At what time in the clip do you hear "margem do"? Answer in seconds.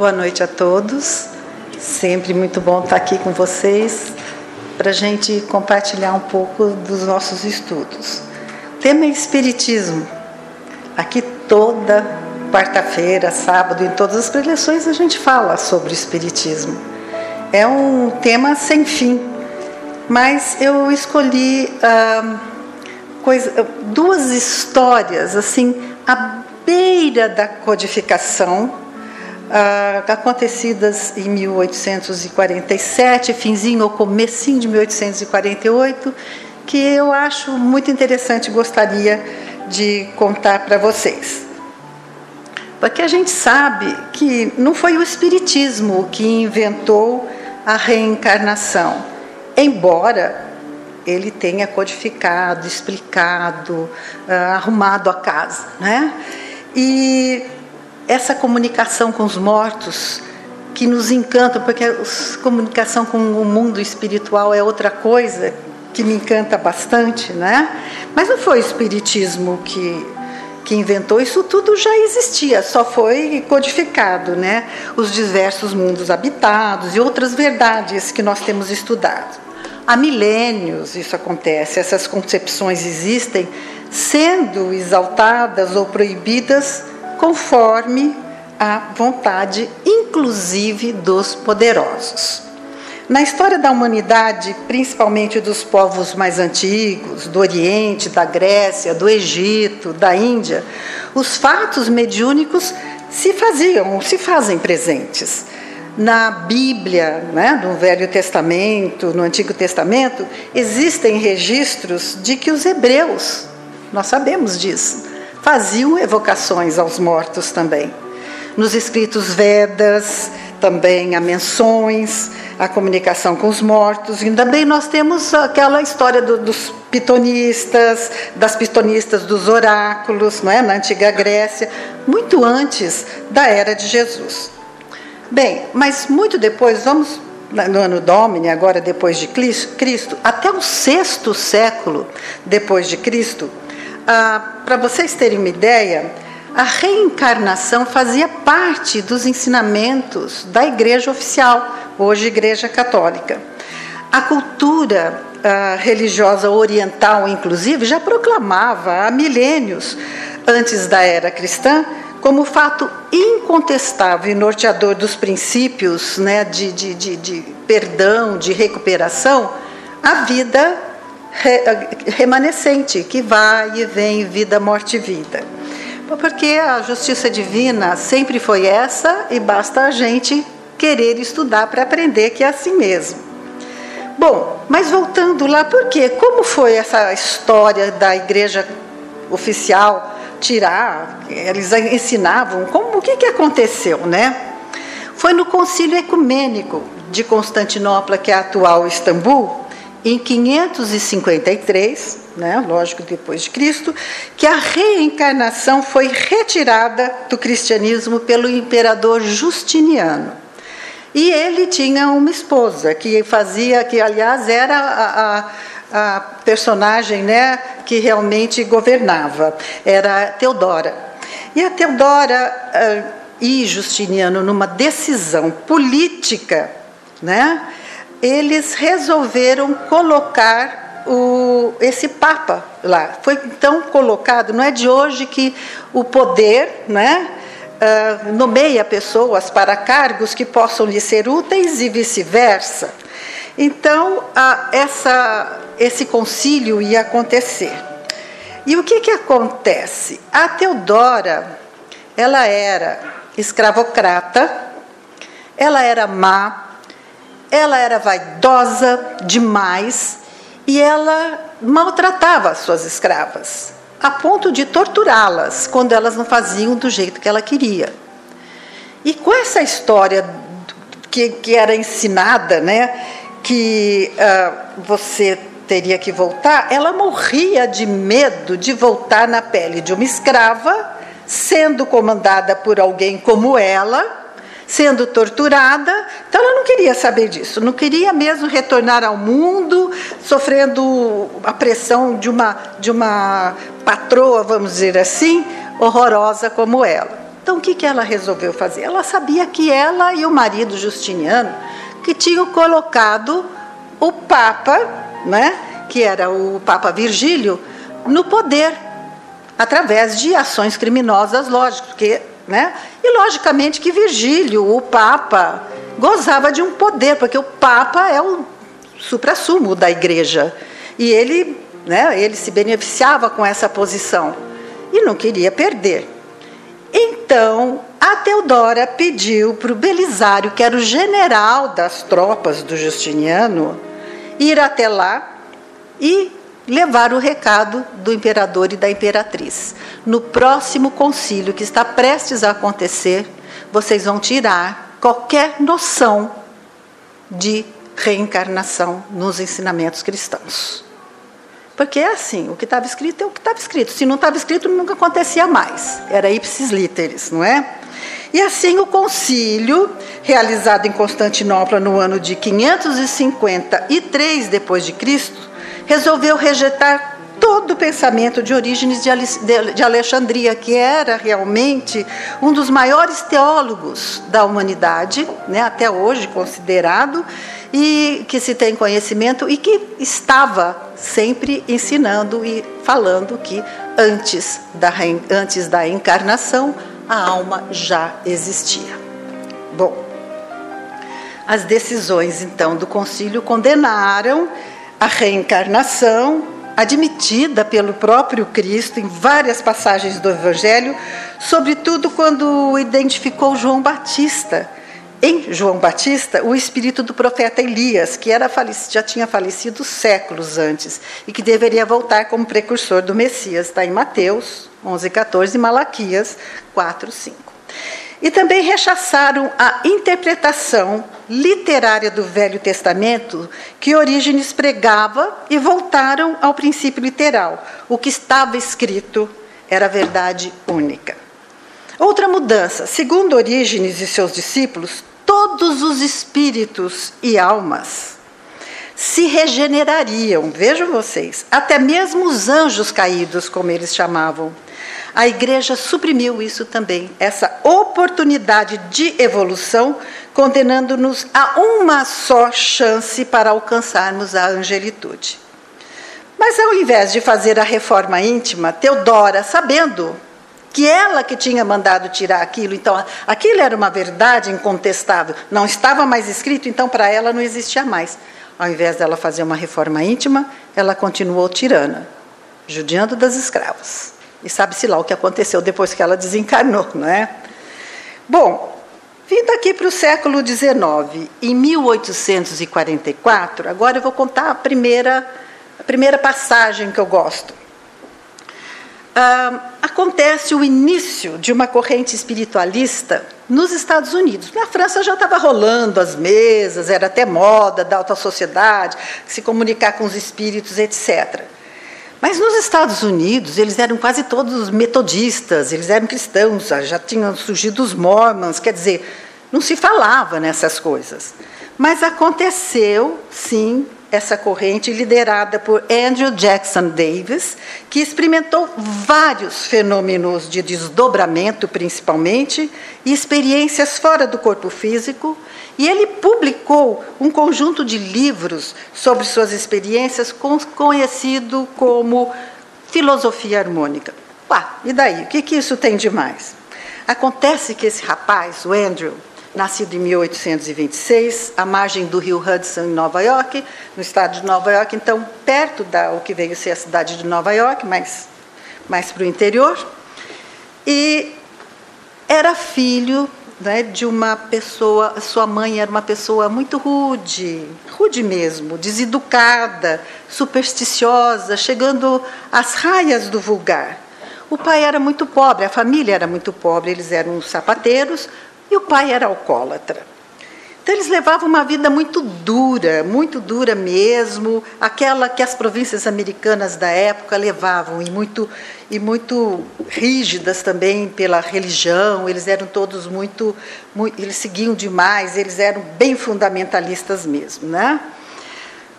541.64-542.18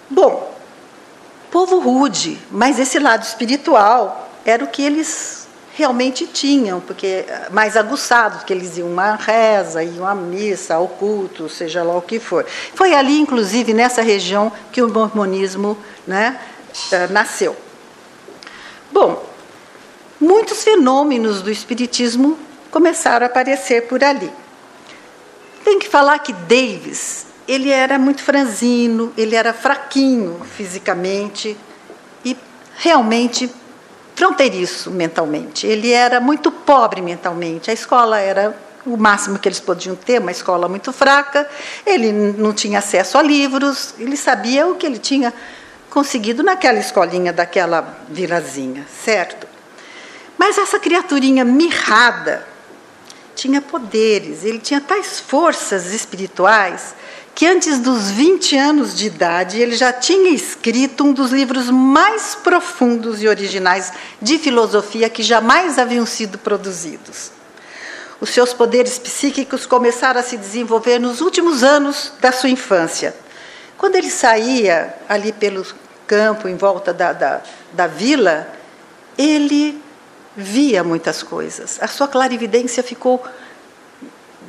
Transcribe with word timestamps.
Bom, 0.07 0.55
povo 1.49 1.79
rude, 1.79 2.37
mas 2.51 2.77
esse 2.79 2.99
lado 2.99 3.23
espiritual 3.23 4.29
era 4.45 4.63
o 4.63 4.67
que 4.67 4.83
eles 4.83 5.40
realmente 5.73 6.27
tinham, 6.27 6.79
porque 6.79 7.25
mais 7.49 7.77
aguçados, 7.77 8.39
porque 8.39 8.53
eles 8.53 8.77
iam 8.77 8.99
à 8.99 9.15
reza, 9.15 9.83
iam 9.83 10.05
à 10.05 10.13
missa, 10.13 10.75
ao 10.75 10.87
culto, 10.87 11.47
seja 11.47 11.83
lá 11.83 11.95
o 11.97 12.01
que 12.01 12.19
for. 12.19 12.45
Foi 12.75 12.93
ali, 12.93 13.19
inclusive, 13.19 13.73
nessa 13.73 14.01
região 14.01 14.51
que 14.71 14.81
o 14.81 14.89
mormonismo 14.89 15.77
né, 16.05 16.39
eh, 16.91 17.07
nasceu. 17.07 17.55
Bom, 18.91 19.25
muitos 20.19 20.63
fenômenos 20.63 21.41
do 21.41 21.49
espiritismo 21.49 22.37
começaram 22.69 23.25
a 23.25 23.29
aparecer 23.29 23.87
por 23.87 24.03
ali. 24.03 24.31
Tem 25.63 25.79
que 25.79 25.87
falar 25.87 26.19
que 26.19 26.33
Davis, 26.33 27.25
ele 27.47 27.69
era 27.69 27.97
muito 27.97 28.21
franzino, 28.21 29.13
ele 29.17 29.35
era 29.35 29.53
fraquinho 29.53 30.41
fisicamente 30.57 31.55
e 32.25 32.35
realmente 32.77 33.49
fronteiriço 34.21 34.91
mentalmente. 34.91 35.65
Ele 35.65 35.91
era 35.91 36.19
muito 36.19 36.51
pobre 36.51 37.01
mentalmente. 37.01 37.71
A 37.71 37.73
escola 37.73 38.19
era 38.19 38.55
o 38.85 38.95
máximo 38.95 39.39
que 39.39 39.49
eles 39.49 39.59
podiam 39.59 39.95
ter, 39.95 40.21
uma 40.21 40.29
escola 40.29 40.69
muito 40.69 40.93
fraca. 40.93 41.49
Ele 41.83 42.11
não 42.11 42.53
tinha 42.53 42.77
acesso 42.77 43.17
a 43.17 43.23
livros, 43.23 43.95
ele 43.97 44.15
sabia 44.15 44.67
o 44.67 44.75
que 44.75 44.85
ele 44.85 44.99
tinha 44.99 45.33
conseguido 45.89 46.43
naquela 46.43 46.77
escolinha 46.77 47.33
daquela 47.33 47.97
vilazinha, 48.09 48.85
certo? 49.03 49.47
Mas 50.37 50.55
essa 50.59 50.77
criaturinha 50.77 51.43
mirrada 51.43 52.47
tinha 53.33 53.59
poderes, 53.59 54.45
ele 54.45 54.59
tinha 54.59 54.79
tais 54.79 55.19
forças 55.19 55.91
espirituais 55.93 56.93
que 57.33 57.45
antes 57.45 57.79
dos 57.79 58.11
20 58.11 58.57
anos 58.57 58.95
de 58.95 59.07
idade 59.07 59.59
ele 59.59 59.75
já 59.75 59.91
tinha 59.91 60.31
escrito 60.31 61.03
um 61.03 61.13
dos 61.13 61.31
livros 61.31 61.69
mais 61.69 62.35
profundos 62.35 63.21
e 63.21 63.27
originais 63.27 63.91
de 64.21 64.37
filosofia 64.37 65.09
que 65.09 65.23
jamais 65.23 65.79
haviam 65.79 66.05
sido 66.05 66.37
produzidos. 66.37 67.31
Os 68.19 68.29
seus 68.29 68.53
poderes 68.53 68.99
psíquicos 68.99 69.65
começaram 69.65 70.19
a 70.19 70.23
se 70.23 70.37
desenvolver 70.37 70.99
nos 70.99 71.21
últimos 71.21 71.63
anos 71.63 72.13
da 72.21 72.31
sua 72.31 72.49
infância. 72.49 73.15
Quando 73.77 73.95
ele 73.95 74.11
saía 74.11 74.95
ali 75.09 75.31
pelo 75.31 75.65
campo, 76.05 76.47
em 76.47 76.55
volta 76.55 76.93
da, 76.93 77.13
da, 77.13 77.41
da 77.73 77.87
vila, 77.87 78.47
ele 79.17 79.81
via 80.35 80.83
muitas 80.83 81.23
coisas. 81.23 81.79
A 81.81 81.87
sua 81.87 82.07
clarividência 82.07 82.83
ficou 82.83 83.23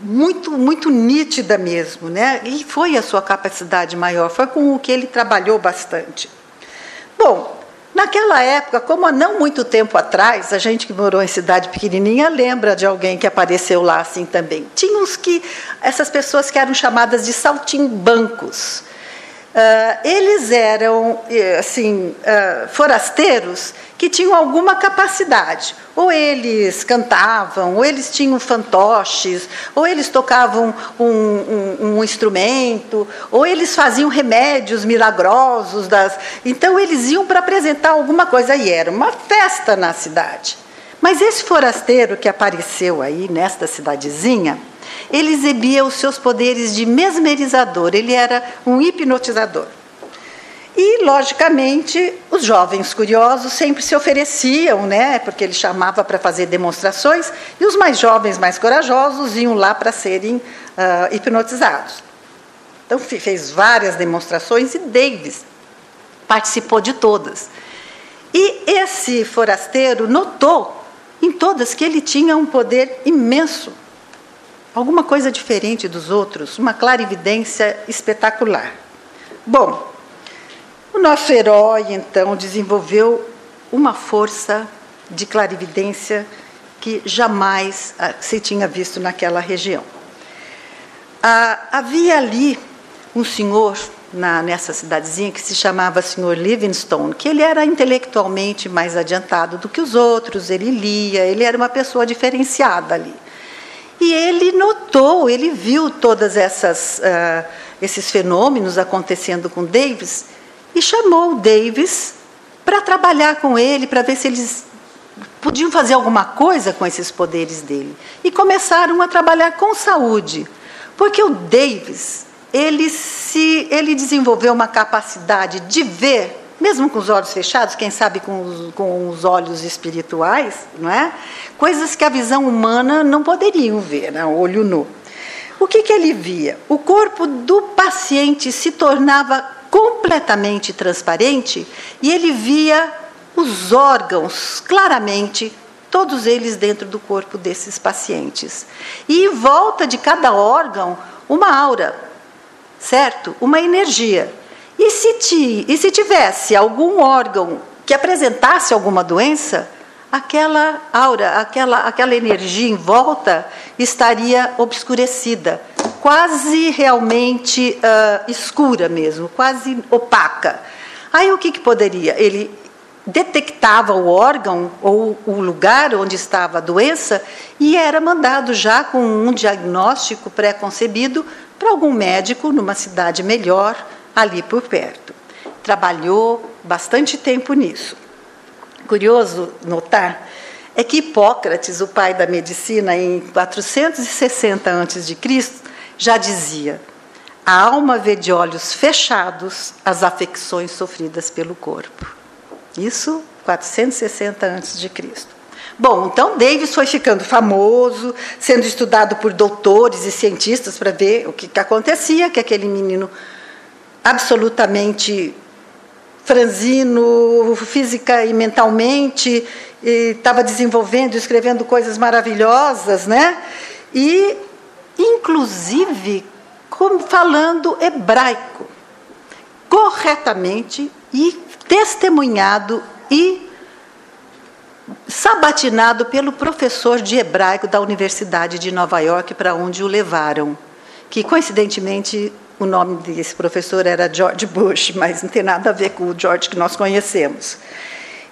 muito, 0.02 0.50
muito 0.50 0.90
nítida 0.90 1.56
mesmo, 1.56 2.08
né? 2.08 2.40
E 2.44 2.64
foi 2.64 2.96
a 2.96 3.02
sua 3.02 3.22
capacidade 3.22 3.96
maior, 3.96 4.28
foi 4.28 4.46
com 4.46 4.74
o 4.74 4.78
que 4.78 4.90
ele 4.90 5.06
trabalhou 5.06 5.58
bastante. 5.58 6.28
Bom, 7.16 7.60
naquela 7.94 8.42
época, 8.42 8.80
como 8.80 9.06
há 9.06 9.12
não 9.12 9.38
muito 9.38 9.64
tempo 9.64 9.96
atrás, 9.96 10.52
a 10.52 10.58
gente 10.58 10.86
que 10.86 10.92
morou 10.92 11.22
em 11.22 11.28
cidade 11.28 11.68
pequenininha 11.68 12.28
lembra 12.28 12.74
de 12.74 12.84
alguém 12.84 13.16
que 13.16 13.26
apareceu 13.26 13.80
lá 13.80 14.00
assim 14.00 14.24
também. 14.24 14.66
Tinha 14.74 14.98
uns 14.98 15.16
que, 15.16 15.42
essas 15.80 16.10
pessoas 16.10 16.50
que 16.50 16.58
eram 16.58 16.74
chamadas 16.74 17.24
de 17.24 17.32
saltimbancos. 17.32 18.82
Uh, 19.54 20.08
eles 20.08 20.50
eram 20.50 21.20
eh, 21.28 21.58
assim 21.58 22.16
uh, 22.20 22.68
forasteiros 22.68 23.74
que 23.98 24.08
tinham 24.08 24.34
alguma 24.34 24.76
capacidade. 24.76 25.74
Ou 25.94 26.10
eles 26.10 26.82
cantavam, 26.82 27.76
ou 27.76 27.84
eles 27.84 28.10
tinham 28.10 28.40
fantoches, 28.40 29.46
ou 29.74 29.86
eles 29.86 30.08
tocavam 30.08 30.74
um, 30.98 31.04
um, 31.04 31.76
um 31.80 32.04
instrumento, 32.04 33.06
ou 33.30 33.46
eles 33.46 33.74
faziam 33.74 34.08
remédios 34.08 34.86
milagrosos. 34.86 35.86
Das... 35.86 36.14
Então 36.46 36.78
eles 36.78 37.10
iam 37.10 37.26
para 37.26 37.40
apresentar 37.40 37.90
alguma 37.90 38.24
coisa 38.24 38.56
e 38.56 38.70
era 38.70 38.90
uma 38.90 39.12
festa 39.12 39.76
na 39.76 39.92
cidade. 39.92 40.56
Mas 40.98 41.20
esse 41.20 41.44
forasteiro 41.44 42.16
que 42.16 42.28
apareceu 42.28 43.02
aí 43.02 43.28
nesta 43.30 43.66
cidadezinha, 43.66 44.58
ele 45.10 45.32
exibia 45.32 45.84
os 45.84 45.94
seus 45.94 46.18
poderes 46.18 46.74
de 46.74 46.84
mesmerizador, 46.84 47.94
ele 47.94 48.12
era 48.12 48.42
um 48.66 48.80
hipnotizador. 48.80 49.66
E, 50.76 51.04
logicamente, 51.04 52.14
os 52.30 52.44
jovens 52.44 52.94
curiosos 52.94 53.52
sempre 53.52 53.82
se 53.82 53.94
ofereciam, 53.94 54.86
né, 54.86 55.18
porque 55.18 55.44
ele 55.44 55.52
chamava 55.52 56.02
para 56.02 56.18
fazer 56.18 56.46
demonstrações, 56.46 57.30
e 57.60 57.66
os 57.66 57.76
mais 57.76 57.98
jovens, 57.98 58.38
mais 58.38 58.58
corajosos, 58.58 59.36
iam 59.36 59.54
lá 59.54 59.74
para 59.74 59.92
serem 59.92 60.36
uh, 60.36 61.14
hipnotizados. 61.14 62.02
Então, 62.86 62.98
fez 62.98 63.50
várias 63.50 63.96
demonstrações 63.96 64.74
e 64.74 64.78
Davis 64.78 65.44
participou 66.26 66.80
de 66.80 66.94
todas. 66.94 67.50
E 68.32 68.62
esse 68.66 69.24
forasteiro 69.24 70.08
notou 70.08 70.82
em 71.20 71.30
todas 71.30 71.74
que 71.74 71.84
ele 71.84 72.00
tinha 72.00 72.36
um 72.36 72.46
poder 72.46 73.02
imenso 73.04 73.72
alguma 74.74 75.02
coisa 75.02 75.30
diferente 75.30 75.88
dos 75.88 76.10
outros, 76.10 76.58
uma 76.58 76.72
clarividência 76.72 77.78
espetacular. 77.86 78.72
Bom, 79.46 79.92
o 80.94 80.98
nosso 80.98 81.32
herói 81.32 81.86
então 81.90 82.36
desenvolveu 82.36 83.28
uma 83.70 83.94
força 83.94 84.66
de 85.10 85.26
clarividência 85.26 86.26
que 86.80 87.02
jamais 87.04 87.94
ah, 87.98 88.14
se 88.20 88.40
tinha 88.40 88.66
visto 88.66 88.98
naquela 88.98 89.40
região. 89.40 89.82
Ah, 91.22 91.68
havia 91.70 92.18
ali 92.18 92.58
um 93.14 93.24
senhor 93.24 93.78
na, 94.12 94.42
nessa 94.42 94.72
cidadezinha 94.72 95.30
que 95.30 95.40
se 95.40 95.54
chamava 95.54 96.02
Senhor 96.02 96.36
Livingstone, 96.36 97.14
que 97.14 97.28
ele 97.28 97.42
era 97.42 97.64
intelectualmente 97.64 98.68
mais 98.68 98.96
adiantado 98.96 99.58
do 99.58 99.68
que 99.68 99.80
os 99.80 99.94
outros, 99.94 100.50
ele 100.50 100.70
lia, 100.70 101.24
ele 101.24 101.44
era 101.44 101.56
uma 101.56 101.68
pessoa 101.68 102.04
diferenciada 102.04 102.94
ali. 102.94 103.14
E 104.04 104.12
ele 104.12 104.50
notou, 104.50 105.30
ele 105.30 105.50
viu 105.50 105.88
todas 105.88 106.36
essas 106.36 106.98
uh, 106.98 107.48
esses 107.80 108.10
fenômenos 108.10 108.76
acontecendo 108.76 109.48
com 109.48 109.64
Davis 109.64 110.24
e 110.74 110.82
chamou 110.82 111.34
o 111.34 111.34
Davis 111.36 112.14
para 112.64 112.80
trabalhar 112.80 113.36
com 113.36 113.56
ele, 113.56 113.86
para 113.86 114.02
ver 114.02 114.16
se 114.16 114.26
eles 114.26 114.64
podiam 115.40 115.70
fazer 115.70 115.94
alguma 115.94 116.24
coisa 116.24 116.72
com 116.72 116.84
esses 116.84 117.12
poderes 117.12 117.62
dele. 117.62 117.96
E 118.24 118.32
começaram 118.32 119.00
a 119.00 119.06
trabalhar 119.06 119.52
com 119.52 119.72
saúde, 119.72 120.48
porque 120.96 121.22
o 121.22 121.30
Davis 121.30 122.26
ele 122.52 122.90
se 122.90 123.68
ele 123.70 123.94
desenvolveu 123.94 124.52
uma 124.52 124.66
capacidade 124.66 125.60
de 125.60 125.84
ver 125.84 126.41
mesmo 126.62 126.88
com 126.88 127.00
os 127.00 127.10
olhos 127.10 127.32
fechados, 127.32 127.74
quem 127.74 127.90
sabe 127.90 128.20
com 128.20 128.40
os, 128.42 128.74
com 128.74 129.08
os 129.08 129.24
olhos 129.24 129.64
espirituais, 129.64 130.66
não 130.78 130.88
é? 130.88 131.12
Coisas 131.58 131.96
que 131.96 132.04
a 132.04 132.08
visão 132.08 132.46
humana 132.48 133.02
não 133.02 133.22
poderiam 133.24 133.80
ver, 133.80 134.12
né? 134.12 134.24
olho 134.24 134.62
nu. 134.62 134.86
O 135.58 135.66
que, 135.66 135.82
que 135.82 135.92
ele 135.92 136.12
via? 136.12 136.56
O 136.68 136.78
corpo 136.78 137.26
do 137.26 137.62
paciente 137.62 138.52
se 138.52 138.70
tornava 138.70 139.44
completamente 139.70 140.72
transparente 140.72 141.66
e 142.00 142.12
ele 142.12 142.30
via 142.30 142.92
os 143.34 143.72
órgãos 143.72 144.60
claramente, 144.60 145.52
todos 145.90 146.26
eles 146.26 146.56
dentro 146.56 146.86
do 146.86 147.00
corpo 147.00 147.36
desses 147.36 147.76
pacientes. 147.76 148.66
E 149.08 149.24
em 149.24 149.34
volta 149.34 149.84
de 149.84 149.98
cada 149.98 150.32
órgão, 150.32 150.96
uma 151.28 151.56
aura, 151.56 151.94
certo? 152.78 153.34
Uma 153.40 153.60
energia. 153.60 154.32
E 154.84 154.90
se, 154.90 155.12
ti, 155.12 155.64
e 155.68 155.78
se 155.78 155.92
tivesse 155.92 156.56
algum 156.56 157.00
órgão 157.00 157.60
que 157.86 157.94
apresentasse 157.94 158.74
alguma 158.74 159.04
doença, 159.04 159.68
aquela 160.10 160.82
aura, 160.92 161.38
aquela, 161.38 161.86
aquela 161.86 162.16
energia 162.16 162.68
em 162.68 162.74
volta 162.74 163.46
estaria 163.78 164.52
obscurecida, 164.58 165.62
quase 166.00 166.70
realmente 166.70 167.78
uh, 167.78 168.28
escura 168.28 168.88
mesmo, 168.88 169.28
quase 169.28 169.78
opaca. 169.88 170.58
Aí 171.12 171.30
o 171.30 171.38
que, 171.38 171.52
que 171.52 171.60
poderia? 171.60 172.20
Ele 172.20 172.52
detectava 173.06 173.92
o 173.92 174.08
órgão 174.08 174.72
ou 174.82 175.16
o 175.24 175.40
lugar 175.40 175.94
onde 175.94 176.16
estava 176.16 176.58
a 176.58 176.60
doença 176.60 177.22
e 177.60 177.76
era 177.76 178.00
mandado 178.00 178.52
já 178.52 178.82
com 178.82 178.98
um 178.98 179.32
diagnóstico 179.32 180.28
pré-concebido 180.28 181.24
para 181.56 181.70
algum 181.70 181.92
médico 181.92 182.50
numa 182.50 182.74
cidade 182.74 183.22
melhor 183.22 183.76
ali 184.14 184.42
por 184.42 184.62
perto. 184.62 185.14
Trabalhou 185.62 186.50
bastante 186.62 187.16
tempo 187.16 187.52
nisso. 187.54 187.96
Curioso 188.86 189.52
notar 189.64 190.28
é 190.74 190.82
que 190.82 190.98
Hipócrates, 190.98 191.80
o 191.80 191.88
pai 191.88 192.14
da 192.14 192.26
medicina, 192.26 192.96
em 192.96 193.20
460 193.20 194.70
a.C., 194.70 195.16
já 195.98 196.16
dizia: 196.16 196.80
a 197.44 197.60
alma 197.60 197.98
vê 197.98 198.16
de 198.16 198.32
olhos 198.32 198.72
fechados 198.72 199.74
as 199.84 200.02
afecções 200.02 200.70
sofridas 200.70 201.28
pelo 201.28 201.54
corpo. 201.54 202.06
Isso 202.76 203.22
460 203.44 204.46
a.C. 204.46 204.90
Bom, 205.78 206.06
então 206.06 206.38
Davis 206.38 206.74
foi 206.74 206.86
ficando 206.86 207.24
famoso, 207.24 208.14
sendo 208.38 208.64
estudado 208.64 209.16
por 209.16 209.32
doutores 209.32 210.04
e 210.04 210.12
cientistas 210.12 210.78
para 210.78 210.92
ver 210.92 211.28
o 211.28 211.32
que, 211.32 211.48
que 211.48 211.58
acontecia, 211.58 212.30
que 212.30 212.38
aquele 212.38 212.66
menino 212.66 213.10
absolutamente 214.02 215.34
franzino, 216.24 217.54
física 217.56 218.24
e 218.24 218.32
mentalmente, 218.32 219.46
estava 219.82 220.42
desenvolvendo, 220.42 221.16
escrevendo 221.16 221.64
coisas 221.64 221.98
maravilhosas, 221.98 223.06
né? 223.06 223.36
E, 223.94 224.36
inclusive, 224.98 226.24
falando 227.08 227.76
hebraico, 227.80 228.66
corretamente 229.68 230.90
e 231.12 231.32
testemunhado 231.68 232.82
e 233.10 233.48
sabatinado 235.06 236.06
pelo 236.06 236.32
professor 236.32 237.00
de 237.00 237.16
hebraico 237.16 237.68
da 237.68 237.80
Universidade 237.80 238.58
de 238.58 238.72
Nova 238.72 238.98
York, 239.00 239.34
para 239.34 239.54
onde 239.54 239.82
o 239.82 239.86
levaram. 239.86 240.56
Que, 241.08 241.22
coincidentemente, 241.22 242.32
o 242.62 242.66
nome 242.66 242.96
desse 243.02 243.34
professor 243.34 243.86
era 243.86 244.12
George 244.12 244.46
Bush, 244.46 244.92
mas 244.94 245.22
não 245.22 245.28
tem 245.28 245.42
nada 245.42 245.70
a 245.70 245.72
ver 245.72 245.90
com 245.90 246.04
o 246.04 246.14
George 246.18 246.48
que 246.48 246.56
nós 246.56 246.76
conhecemos. 246.76 247.58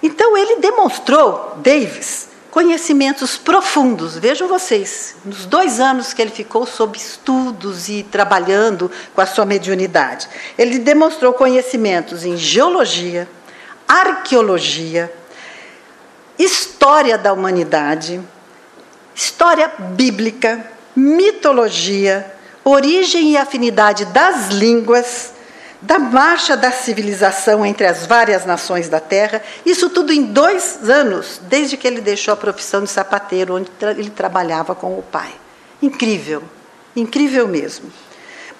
Então, 0.01 0.35
ele 0.37 0.57
demonstrou, 0.57 1.57
Davis, 1.57 2.29
conhecimentos 2.49 3.37
profundos. 3.37 4.17
Vejam 4.17 4.47
vocês, 4.47 5.15
nos 5.23 5.45
dois 5.45 5.79
anos 5.79 6.13
que 6.13 6.21
ele 6.21 6.31
ficou 6.31 6.65
sob 6.65 6.97
estudos 6.97 7.87
e 7.87 8.03
trabalhando 8.03 8.91
com 9.13 9.21
a 9.21 9.25
sua 9.25 9.45
mediunidade, 9.45 10.27
ele 10.57 10.79
demonstrou 10.79 11.33
conhecimentos 11.33 12.25
em 12.25 12.35
geologia, 12.35 13.27
arqueologia, 13.87 15.11
história 16.37 17.17
da 17.17 17.31
humanidade, 17.31 18.19
história 19.15 19.71
bíblica, 19.77 20.65
mitologia, 20.95 22.40
origem 22.63 23.31
e 23.31 23.37
afinidade 23.37 24.05
das 24.05 24.49
línguas, 24.49 25.33
da 25.81 25.97
marcha 25.97 26.55
da 26.55 26.71
civilização 26.71 27.65
entre 27.65 27.87
as 27.87 28.05
várias 28.05 28.45
nações 28.45 28.87
da 28.87 28.99
Terra, 28.99 29.41
isso 29.65 29.89
tudo 29.89 30.13
em 30.13 30.23
dois 30.23 30.87
anos, 30.89 31.41
desde 31.43 31.75
que 31.75 31.87
ele 31.87 32.01
deixou 32.01 32.33
a 32.33 32.37
profissão 32.37 32.83
de 32.83 32.89
sapateiro, 32.89 33.55
onde 33.55 33.71
ele 33.97 34.11
trabalhava 34.11 34.75
com 34.75 34.97
o 34.97 35.01
pai. 35.01 35.33
Incrível, 35.81 36.43
incrível 36.95 37.47
mesmo. 37.47 37.91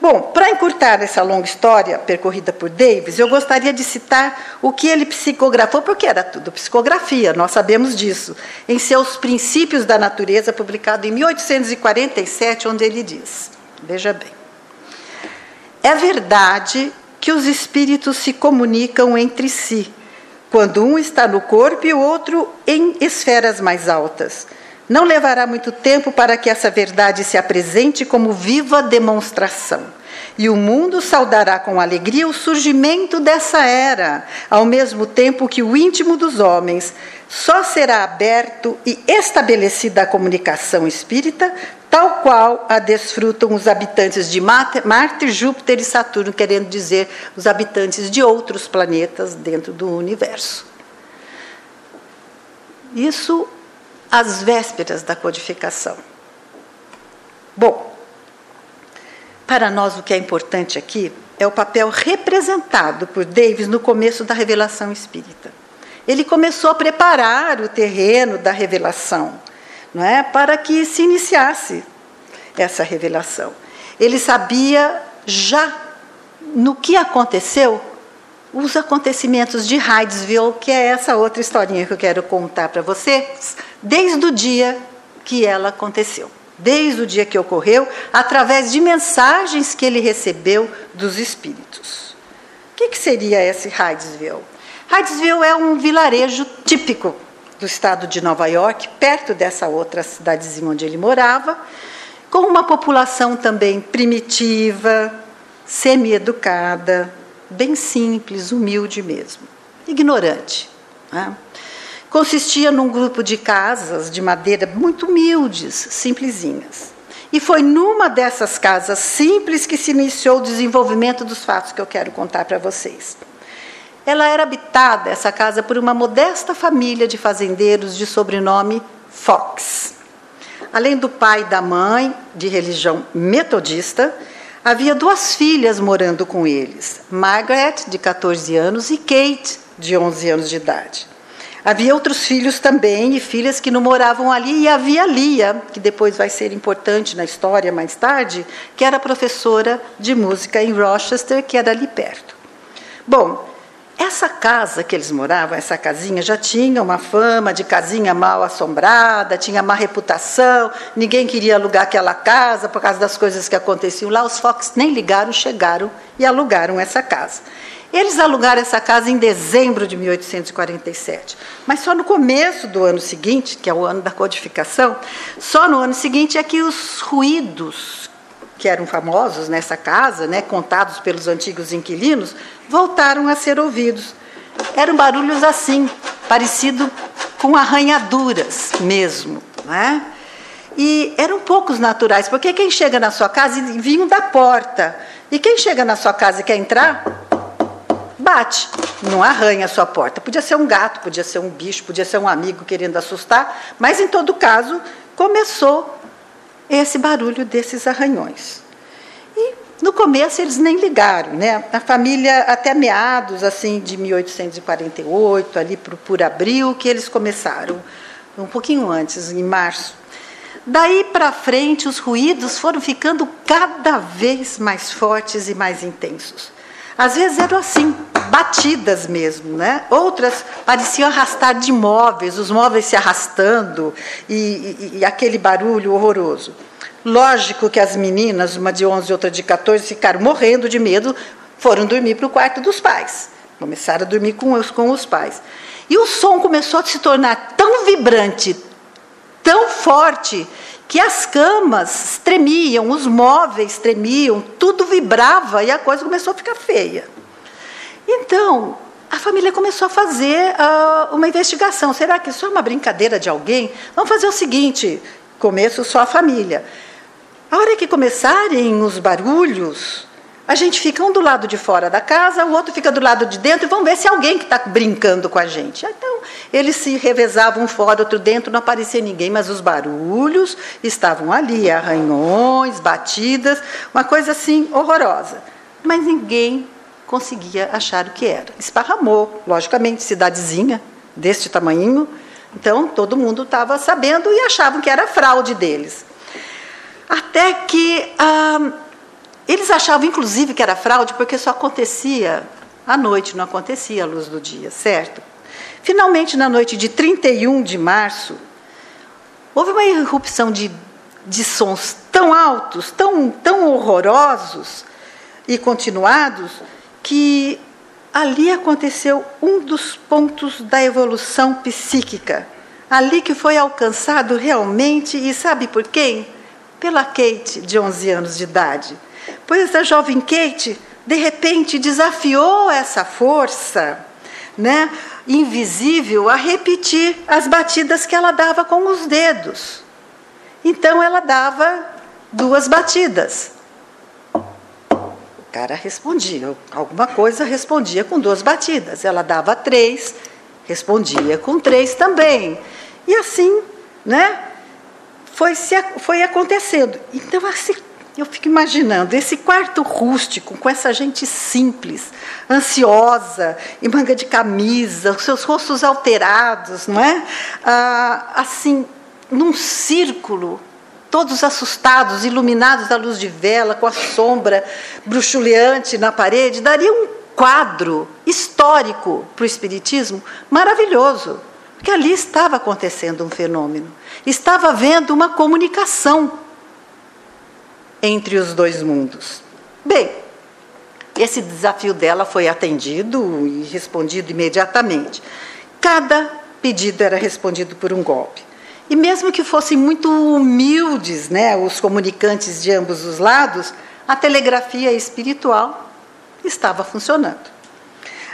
Bom, 0.02 0.32
para 0.34 0.50
encurtar 0.50 1.00
essa 1.04 1.22
longa 1.22 1.46
história 1.46 2.00
percorrida 2.00 2.52
por 2.52 2.70
Davis, 2.72 3.20
eu 3.20 3.30
gostaria 3.30 3.72
de 3.72 3.84
citar 3.84 4.58
o 4.60 4.74
que 4.74 4.88
ele 4.88 5.06
psicografou, 5.06 5.84
porque 5.84 6.08
era 6.08 6.24
tudo 6.24 6.52
psicografia, 6.52 7.34
nós 7.34 7.52
sabemos 7.52 7.96
disso, 7.96 8.36
em 8.68 8.80
seus 8.80 9.16
Princípios 9.16 9.86
da 9.86 10.00
Natureza, 10.00 10.52
publicado 10.52 11.06
em 11.06 11.12
1847, 11.12 12.68
onde 12.68 12.84
ele 12.84 13.04
diz: 13.04 13.52
Veja 13.84 14.14
bem. 14.14 14.32
É 15.84 15.96
verdade 15.96 16.92
que 17.20 17.32
os 17.32 17.46
espíritos 17.46 18.18
se 18.18 18.34
comunicam 18.34 19.18
entre 19.18 19.50
si, 19.50 19.92
quando 20.52 20.84
um 20.84 20.98
está 20.98 21.28
no 21.28 21.42
corpo 21.42 21.86
e 21.88 21.94
o 21.94 22.00
outro 22.00 22.50
em 22.68 22.96
esferas 23.00 23.60
mais 23.60 23.88
altas. 23.90 24.46
Não 24.88 25.06
levará 25.06 25.48
muito 25.48 25.72
tempo 25.72 26.12
para 26.12 26.36
que 26.36 26.50
essa 26.50 26.70
verdade 26.70 27.24
se 27.24 27.38
apresente 27.38 28.04
como 28.04 28.34
viva 28.34 28.84
demonstração. 28.84 29.82
E 30.38 30.50
o 30.50 30.56
mundo 30.56 31.02
saudará 31.02 31.58
com 31.60 31.80
alegria 31.80 32.28
o 32.28 32.34
surgimento 32.34 33.20
dessa 33.20 33.66
era, 33.66 34.26
ao 34.50 34.66
mesmo 34.66 35.06
tempo 35.06 35.48
que 35.48 35.64
o 35.64 35.78
íntimo 35.78 36.18
dos 36.18 36.40
homens 36.40 36.94
só 37.30 37.64
será 37.64 38.04
aberto 38.04 38.78
e 38.86 39.00
estabelecida 39.08 40.02
a 40.02 40.06
comunicação 40.06 40.88
espírita 40.88 41.54
tal 41.92 42.22
qual 42.22 42.66
a 42.70 42.80
desfrutam 42.80 43.54
os 43.54 43.68
habitantes 43.68 44.32
de 44.32 44.40
Marte, 44.40 45.30
Júpiter 45.30 45.78
e 45.78 45.84
Saturno, 45.84 46.32
querendo 46.32 46.70
dizer 46.70 47.10
os 47.36 47.46
habitantes 47.46 48.10
de 48.10 48.24
outros 48.24 48.66
planetas 48.66 49.36
dentro 49.36 49.74
do 49.74 49.98
universo. 49.98 50.66
Isso 52.96 53.46
às 54.10 54.42
vésperas 54.42 55.04
da 55.04 55.18
codificação. 55.18 55.98
Bom, 57.58 57.94
para 59.46 59.70
nós 59.70 59.98
o 60.00 60.04
que 60.04 60.14
é 60.14 60.18
importante 60.18 60.78
aqui 60.78 61.12
é 61.38 61.46
o 61.46 61.52
papel 61.52 61.90
representado 61.90 63.06
por 63.06 63.26
Davis 63.26 63.68
no 63.68 63.82
começo 63.82 64.24
da 64.24 64.34
revelação 64.34 64.94
espírita. 64.94 65.52
Ele 66.08 66.24
começou 66.24 66.70
a 66.70 66.76
preparar 66.76 67.60
o 67.60 67.68
terreno 67.68 68.38
da 68.38 68.52
revelação 68.52 69.41
não 69.94 70.04
é? 70.04 70.24
para 70.24 70.58
que 70.58 70.86
se 70.86 71.04
iniciasse 71.04 71.84
essa 72.58 72.84
revelação. 72.84 73.54
Ele 74.00 74.18
sabia 74.18 75.02
já 75.26 75.74
no 76.54 76.76
que 76.76 76.96
aconteceu 76.96 77.82
os 78.54 78.76
acontecimentos 78.76 79.66
de 79.66 79.78
Hydesville, 79.78 80.54
que 80.60 80.72
é 80.72 80.88
essa 80.88 81.16
outra 81.16 81.42
historinha 81.42 81.86
que 81.86 81.94
eu 81.94 81.98
quero 81.98 82.22
contar 82.22 82.70
para 82.70 82.82
vocês, 82.82 83.56
desde 83.82 84.26
o 84.26 84.32
dia 84.32 84.78
que 85.24 85.46
ela 85.46 85.70
aconteceu, 85.70 86.30
desde 86.58 87.02
o 87.02 87.08
dia 87.08 87.26
que 87.26 87.40
ocorreu, 87.40 87.88
através 88.12 88.72
de 88.72 88.82
mensagens 88.82 89.74
que 89.74 89.86
ele 89.86 90.02
recebeu 90.02 90.70
dos 90.94 91.18
espíritos. 91.18 92.12
O 92.74 92.76
que, 92.76 92.90
que 92.90 92.98
seria 92.98 93.42
esse 93.42 93.70
Hydesville? 93.70 94.44
Hydesville 94.92 95.44
é 95.44 95.56
um 95.56 95.78
vilarejo 95.78 96.46
típico 96.66 97.16
do 97.62 97.68
estado 97.68 98.08
de 98.08 98.22
Nova 98.22 98.48
York, 98.48 98.90
perto 99.00 99.36
dessa 99.36 99.68
outra 99.68 100.02
cidadezinha 100.02 100.72
onde 100.72 100.84
ele 100.84 100.98
morava, 100.98 101.60
com 102.32 102.40
uma 102.40 102.64
população 102.64 103.38
também 103.38 103.80
primitiva, 103.80 105.14
semi-educada, 105.64 107.14
bem 107.52 107.76
simples, 107.76 108.52
humilde 108.52 109.04
mesmo, 109.04 109.44
ignorante. 109.88 110.68
Né? 111.12 111.36
Consistia 112.10 112.72
num 112.72 112.90
grupo 112.90 113.22
de 113.22 113.38
casas 113.38 114.10
de 114.10 114.24
madeira 114.24 114.66
muito 114.66 115.06
humildes, 115.06 115.76
simplesinhas. 115.76 116.92
E 117.32 117.40
foi 117.40 117.62
numa 117.62 118.10
dessas 118.10 118.58
casas 118.58 118.98
simples 118.98 119.68
que 119.68 119.78
se 119.78 119.92
iniciou 119.92 120.40
o 120.40 120.42
desenvolvimento 120.42 121.24
dos 121.24 121.46
fatos 121.46 121.72
que 121.72 121.80
eu 121.80 121.86
quero 121.86 122.12
contar 122.12 122.44
para 122.46 122.58
vocês. 122.58 123.16
Ela 124.06 124.28
era 124.28 124.44
habitada, 124.44 125.10
essa 125.10 125.32
casa, 125.32 125.62
por 125.62 125.78
uma 125.78 125.94
modesta 125.94 126.56
família 126.56 127.08
de 127.08 127.18
fazendeiros 127.18 127.96
de 127.96 128.06
sobrenome 128.06 128.82
Fox. 129.10 129.94
Além 130.74 130.98
do 130.98 131.10
pai 131.10 131.42
e 131.42 131.46
da 131.46 131.62
mãe, 131.62 132.14
de 132.34 132.48
religião 132.48 133.06
metodista, 133.14 134.14
havia 134.64 134.96
duas 134.96 135.36
filhas 135.36 135.80
morando 135.80 136.26
com 136.26 136.48
eles: 136.48 137.02
Margaret, 137.12 137.76
de 137.88 137.98
14 137.98 138.56
anos, 138.56 138.90
e 138.90 138.98
Kate, 138.98 139.60
de 139.78 139.98
11 139.98 140.30
anos 140.30 140.50
de 140.50 140.56
idade. 140.56 141.08
Havia 141.64 141.94
outros 141.94 142.26
filhos 142.26 142.58
também 142.58 143.16
e 143.16 143.20
filhas 143.20 143.60
que 143.60 143.70
não 143.70 143.82
moravam 143.82 144.32
ali, 144.32 144.64
e 144.64 144.68
havia 144.68 145.06
Lia, 145.06 145.62
que 145.72 145.80
depois 145.80 146.18
vai 146.18 146.28
ser 146.28 146.52
importante 146.52 147.16
na 147.16 147.24
história 147.24 147.72
mais 147.72 147.96
tarde, 147.96 148.44
que 148.76 148.84
era 148.84 149.00
professora 149.00 149.80
de 150.00 150.16
música 150.16 150.64
em 150.64 150.72
Rochester, 150.72 151.44
que 151.44 151.58
era 151.58 151.70
ali 151.70 151.86
perto. 151.86 152.36
Bom, 153.06 153.51
essa 154.02 154.28
casa 154.28 154.84
que 154.84 154.96
eles 154.96 155.12
moravam, 155.12 155.58
essa 155.58 155.78
casinha, 155.78 156.22
já 156.22 156.36
tinha 156.36 156.82
uma 156.82 156.98
fama 156.98 157.54
de 157.54 157.64
casinha 157.64 158.14
mal 158.14 158.42
assombrada, 158.42 159.38
tinha 159.38 159.62
má 159.62 159.76
reputação, 159.76 160.72
ninguém 160.96 161.28
queria 161.28 161.56
alugar 161.56 161.84
aquela 161.84 162.14
casa 162.14 162.68
por 162.68 162.82
causa 162.82 163.00
das 163.00 163.16
coisas 163.16 163.48
que 163.48 163.56
aconteciam 163.56 164.10
lá. 164.10 164.24
Os 164.24 164.40
Fox 164.40 164.74
nem 164.76 164.94
ligaram, 164.94 165.32
chegaram 165.32 165.92
e 166.18 166.26
alugaram 166.26 166.80
essa 166.80 167.04
casa. 167.04 167.42
Eles 167.94 168.20
alugaram 168.20 168.62
essa 168.62 168.80
casa 168.80 169.10
em 169.10 169.18
dezembro 169.18 169.86
de 169.86 169.98
1847, 169.98 171.38
mas 171.68 171.82
só 171.82 171.94
no 171.94 172.04
começo 172.04 172.68
do 172.68 172.84
ano 172.84 173.00
seguinte, 173.00 173.58
que 173.58 173.70
é 173.70 173.74
o 173.74 173.86
ano 173.86 174.02
da 174.02 174.12
codificação, 174.12 174.96
só 175.38 175.68
no 175.68 175.78
ano 175.78 175.94
seguinte 175.94 176.38
é 176.38 176.44
que 176.44 176.62
os 176.62 177.02
ruídos 177.02 178.11
que 178.62 178.70
eram 178.70 178.86
famosos 178.86 179.50
nessa 179.50 179.76
casa, 179.76 180.28
né, 180.28 180.40
contados 180.40 181.00
pelos 181.00 181.28
antigos 181.28 181.74
inquilinos, 181.74 182.36
voltaram 182.70 183.28
a 183.28 183.36
ser 183.36 183.60
ouvidos. 183.60 184.14
Eram 184.76 184.96
barulhos 184.96 185.44
assim, 185.44 185.90
parecido 186.30 186.90
com 187.42 187.56
arranhaduras 187.56 188.74
mesmo, 188.82 189.42
né? 189.66 190.06
E 190.78 191.16
eram 191.18 191.40
poucos 191.40 191.80
naturais, 191.80 192.30
porque 192.30 192.54
quem 192.54 192.70
chega 192.70 193.00
na 193.00 193.10
sua 193.10 193.28
casa 193.28 193.60
vinha 193.80 194.06
da 194.06 194.22
porta. 194.22 194.96
E 195.32 195.40
quem 195.40 195.58
chega 195.58 195.84
na 195.84 195.96
sua 195.96 196.14
casa 196.14 196.42
e 196.42 196.44
quer 196.44 196.56
entrar, 196.56 197.04
bate, 198.20 198.70
não 199.02 199.24
arranha 199.24 199.66
a 199.66 199.68
sua 199.68 199.88
porta. 199.88 200.22
Podia 200.22 200.42
ser 200.42 200.56
um 200.56 200.68
gato, 200.68 201.00
podia 201.00 201.24
ser 201.24 201.40
um 201.40 201.50
bicho, 201.50 201.84
podia 201.84 202.06
ser 202.06 202.20
um 202.20 202.28
amigo 202.28 202.64
querendo 202.64 202.96
assustar, 202.96 203.74
mas 203.80 204.00
em 204.00 204.08
todo 204.08 204.36
caso 204.36 204.80
começou 205.16 206.01
esse 206.78 206.98
barulho 206.98 207.44
desses 207.44 207.86
arranhões. 207.86 208.62
E 209.36 209.54
no 209.82 209.92
começo 209.92 210.42
eles 210.42 210.58
nem 210.58 210.80
ligaram, 210.80 211.34
né? 211.34 211.66
A 211.74 211.80
família 211.80 212.40
até 212.42 212.74
meados 212.74 213.44
assim 213.44 213.80
de 213.80 213.98
1848, 213.98 215.60
ali 215.60 215.76
por, 215.76 215.98
por 215.98 216.24
abril 216.24 216.74
que 216.76 216.88
eles 216.88 217.10
começaram, 217.10 217.82
um 218.38 218.46
pouquinho 218.46 218.90
antes, 218.90 219.32
em 219.32 219.44
março. 219.44 219.96
Daí 220.66 221.04
para 221.06 221.32
frente 221.32 221.88
os 221.88 221.98
ruídos 221.98 222.60
foram 222.60 222.80
ficando 222.80 223.28
cada 223.46 223.98
vez 223.98 224.60
mais 224.60 224.92
fortes 224.92 225.50
e 225.50 225.56
mais 225.56 225.84
intensos. 225.84 226.52
Às 227.02 227.16
vezes 227.16 227.40
eram 227.40 227.58
assim, 227.58 227.96
batidas 228.30 229.08
mesmo, 229.08 229.58
né? 229.58 229.86
Outras 229.90 230.46
pareciam 230.64 231.10
arrastar 231.10 231.58
de 231.58 231.72
móveis, 231.72 232.38
os 232.38 232.52
móveis 232.52 232.86
se 232.86 232.96
arrastando 232.96 233.92
e, 234.30 234.36
e, 234.36 234.98
e 235.00 235.06
aquele 235.06 235.40
barulho 235.40 235.94
horroroso. 235.96 236.54
Lógico 237.04 237.72
que 237.72 237.80
as 237.80 237.96
meninas, 237.96 238.56
uma 238.56 238.72
de 238.72 238.86
11 238.86 239.10
e 239.10 239.14
outra 239.14 239.32
de 239.32 239.42
14, 239.42 239.84
ficaram 239.84 240.22
morrendo 240.22 240.70
de 240.70 240.78
medo, 240.78 241.16
foram 241.58 241.88
dormir 241.88 242.14
para 242.14 242.28
o 242.28 242.30
quarto 242.30 242.62
dos 242.62 242.80
pais. 242.80 243.30
Começaram 243.58 244.06
a 244.06 244.08
dormir 244.08 244.34
com 244.34 244.54
os, 244.54 244.70
com 244.70 244.92
os 244.92 245.04
pais. 245.04 245.42
E 245.90 245.98
o 245.98 246.06
som 246.06 246.40
começou 246.40 246.82
a 246.82 246.84
se 246.84 247.00
tornar 247.00 247.56
tão 247.58 247.84
vibrante, 247.84 248.56
tão 249.42 249.70
forte, 249.70 250.48
que 250.92 251.00
as 251.00 251.26
camas 251.26 252.20
tremiam, 252.22 252.90
os 252.90 253.08
móveis 253.08 253.78
tremiam, 253.78 254.44
tudo 254.60 254.84
vibrava 254.84 255.64
e 255.64 255.72
a 255.72 255.80
coisa 255.80 256.04
começou 256.04 256.32
a 256.32 256.34
ficar 256.34 256.54
feia. 256.54 257.08
Então, 258.06 258.78
a 259.10 259.18
família 259.18 259.54
começou 259.54 259.86
a 259.86 259.90
fazer 259.90 260.52
uh, 260.52 261.16
uma 261.16 261.30
investigação. 261.30 261.94
Será 261.94 262.20
que 262.20 262.30
isso 262.30 262.46
é 262.46 262.50
uma 262.50 262.62
brincadeira 262.62 263.18
de 263.18 263.30
alguém? 263.30 263.72
Vamos 263.96 264.10
fazer 264.10 264.28
o 264.28 264.34
seguinte: 264.34 265.02
começo 265.40 265.82
só 265.86 266.00
a 266.00 266.06
família. 266.06 266.66
A 267.50 267.58
hora 267.58 267.78
que 267.78 267.88
começarem 267.88 268.84
os 268.84 269.00
barulhos, 269.00 270.06
a 270.48 270.56
gente 270.56 270.80
fica 270.80 271.04
um 271.04 271.14
do 271.14 271.22
lado 271.22 271.48
de 271.48 271.58
fora 271.58 271.90
da 271.90 272.02
casa, 272.02 272.46
o 272.46 272.52
outro 272.52 272.74
fica 272.74 272.92
do 272.92 273.00
lado 273.00 273.26
de 273.26 273.38
dentro 273.38 273.66
e 273.66 273.70
vamos 273.70 273.86
ver 273.86 273.96
se 273.96 274.08
é 274.08 274.10
alguém 274.10 274.38
que 274.38 274.44
está 274.44 274.58
brincando 274.66 275.30
com 275.30 275.40
a 275.40 275.46
gente. 275.46 275.86
Então, 275.86 276.20
eles 276.52 276.76
se 276.76 276.98
revezavam 276.98 277.64
um 277.64 277.68
fora, 277.68 278.02
outro 278.02 278.20
dentro, 278.20 278.52
não 278.52 278.60
aparecia 278.60 279.02
ninguém, 279.02 279.30
mas 279.30 279.50
os 279.50 279.62
barulhos 279.62 280.58
estavam 280.84 281.32
ali, 281.32 281.70
arranhões, 281.70 282.80
batidas, 282.80 283.62
uma 283.94 284.04
coisa 284.04 284.32
assim 284.32 284.70
horrorosa. 284.74 285.42
Mas 285.84 286.04
ninguém 286.04 286.68
conseguia 287.06 287.70
achar 287.72 288.08
o 288.08 288.12
que 288.12 288.26
era. 288.26 288.54
Esparramou, 288.60 289.44
logicamente, 289.48 290.04
cidadezinha 290.04 290.82
deste 291.16 291.50
tamanho, 291.50 292.08
então 292.56 292.88
todo 292.88 293.16
mundo 293.16 293.44
estava 293.44 293.78
sabendo 293.78 294.30
e 294.32 294.42
achavam 294.42 294.82
que 294.82 294.90
era 294.90 295.08
fraude 295.08 295.54
deles. 295.54 296.06
Até 297.08 297.54
que 297.54 298.12
ah, 298.18 298.72
eles 299.48 299.70
achavam, 299.70 300.08
inclusive, 300.08 300.54
que 300.54 300.64
era 300.64 300.76
fraude 300.76 301.14
porque 301.16 301.38
só 301.38 301.52
acontecia 301.52 302.44
à 302.86 302.98
noite, 302.98 303.36
não 303.36 303.46
acontecia 303.46 304.04
à 304.04 304.06
luz 304.08 304.28
do 304.28 304.40
dia, 304.40 304.72
certo? 304.72 305.22
Finalmente, 305.84 306.38
na 306.38 306.48
noite 306.48 306.78
de 306.78 306.90
31 306.90 307.62
de 307.64 307.78
março, 307.78 308.36
houve 309.54 309.72
uma 309.72 309.84
irrupção 309.84 310.52
de, 310.52 310.72
de 311.26 311.44
sons 311.44 311.96
tão 312.12 312.34
altos, 312.34 312.92
tão, 312.92 313.30
tão 313.30 313.68
horrorosos 313.68 314.86
e 315.48 315.58
continuados, 315.58 316.52
que 317.02 317.60
ali 318.14 318.52
aconteceu 318.52 319.26
um 319.42 319.60
dos 319.60 319.96
pontos 319.96 320.62
da 320.62 320.84
evolução 320.84 321.56
psíquica. 321.56 322.48
Ali 322.90 323.22
que 323.22 323.34
foi 323.34 323.58
alcançado 323.58 324.36
realmente, 324.36 325.18
e 325.18 325.34
sabe 325.34 325.68
por 325.68 325.84
quem? 325.84 326.28
pela 326.82 327.06
Kate, 327.06 327.62
de 327.62 327.78
11 327.78 328.10
anos 328.10 328.38
de 328.38 328.44
idade. 328.44 328.98
Pois 329.46 329.76
a 329.76 329.84
jovem 329.84 330.20
Kate, 330.22 330.80
de 331.06 331.16
repente, 331.16 331.80
desafiou 331.80 332.70
essa 332.70 333.04
força 333.04 334.06
né, 334.58 334.90
invisível 335.28 336.30
a 336.30 336.36
repetir 336.36 337.16
as 337.28 337.48
batidas 337.48 338.06
que 338.06 338.16
ela 338.16 338.32
dava 338.32 338.64
com 338.66 338.88
os 338.88 339.06
dedos. 339.08 339.84
Então 340.64 341.02
ela 341.02 341.20
dava 341.20 341.86
duas 342.32 342.68
batidas. 342.68 343.52
O 344.34 345.52
cara 345.52 345.76
respondia, 345.76 346.56
alguma 346.72 347.08
coisa 347.08 347.44
respondia 347.44 348.04
com 348.04 348.20
duas 348.20 348.42
batidas. 348.42 349.04
Ela 349.04 349.22
dava 349.22 349.56
três, 349.56 350.16
respondia 350.66 351.38
com 351.38 351.60
três 351.60 351.94
também. 351.96 352.60
E 353.08 353.16
assim, 353.16 353.62
né? 354.06 354.52
foi, 355.42 355.56
se, 355.56 355.82
foi 355.98 356.22
acontecendo. 356.22 357.00
Então, 357.14 357.44
assim, 357.48 357.74
eu 358.18 358.26
fico 358.26 358.48
imaginando 358.48 359.16
esse 359.16 359.38
quarto 359.38 359.82
rústico, 359.82 360.58
com 360.58 360.70
essa 360.70 360.92
gente 360.92 361.26
simples, 361.26 362.12
ansiosa, 362.50 363.58
em 363.82 363.88
manga 363.88 364.14
de 364.14 364.26
camisa, 364.26 365.12
os 365.12 365.24
seus 365.24 365.44
rostos 365.44 365.84
alterados, 365.84 366.88
não 366.88 367.00
é? 367.00 367.24
Ah, 367.64 368.34
assim, 368.36 368.86
num 369.32 369.54
círculo, 369.54 370.60
todos 371.10 371.44
assustados, 371.44 372.26
iluminados 372.26 372.92
à 372.92 372.98
luz 372.98 373.18
de 373.18 373.28
vela, 373.28 373.76
com 373.76 373.88
a 373.88 373.92
sombra 373.92 374.64
bruxuleante 375.06 375.98
na 375.98 376.12
parede, 376.12 376.60
daria 376.60 376.92
um 376.92 377.08
quadro 377.34 378.10
histórico 378.26 379.26
para 379.36 379.44
o 379.44 379.46
Espiritismo 379.46 380.22
maravilhoso. 380.50 381.40
Porque 381.78 381.90
ali 381.90 382.12
estava 382.12 382.58
acontecendo 382.58 383.26
um 383.26 383.30
fenômeno, 383.30 383.92
estava 384.26 384.70
havendo 384.70 385.14
uma 385.14 385.30
comunicação 385.30 386.41
entre 388.02 388.38
os 388.38 388.54
dois 388.54 388.82
mundos. 388.82 389.42
Bem, 389.86 390.10
esse 391.18 391.42
desafio 391.42 391.94
dela 391.94 392.26
foi 392.26 392.48
atendido 392.48 393.46
e 393.46 393.64
respondido 393.64 394.32
imediatamente. 394.32 395.22
Cada 395.80 396.32
pedido 396.62 397.04
era 397.04 397.18
respondido 397.18 397.76
por 397.76 397.92
um 397.92 398.02
golpe. 398.04 398.42
E 398.90 398.96
mesmo 398.96 399.32
que 399.32 399.44
fossem 399.44 399.78
muito 399.78 400.10
humildes, 400.10 401.30
né, 401.30 401.56
os 401.56 401.80
comunicantes 401.80 402.62
de 402.62 402.72
ambos 402.72 403.06
os 403.06 403.20
lados, 403.20 403.74
a 404.08 404.16
telegrafia 404.16 404.92
espiritual 404.92 405.90
estava 406.44 406.84
funcionando. 406.84 407.52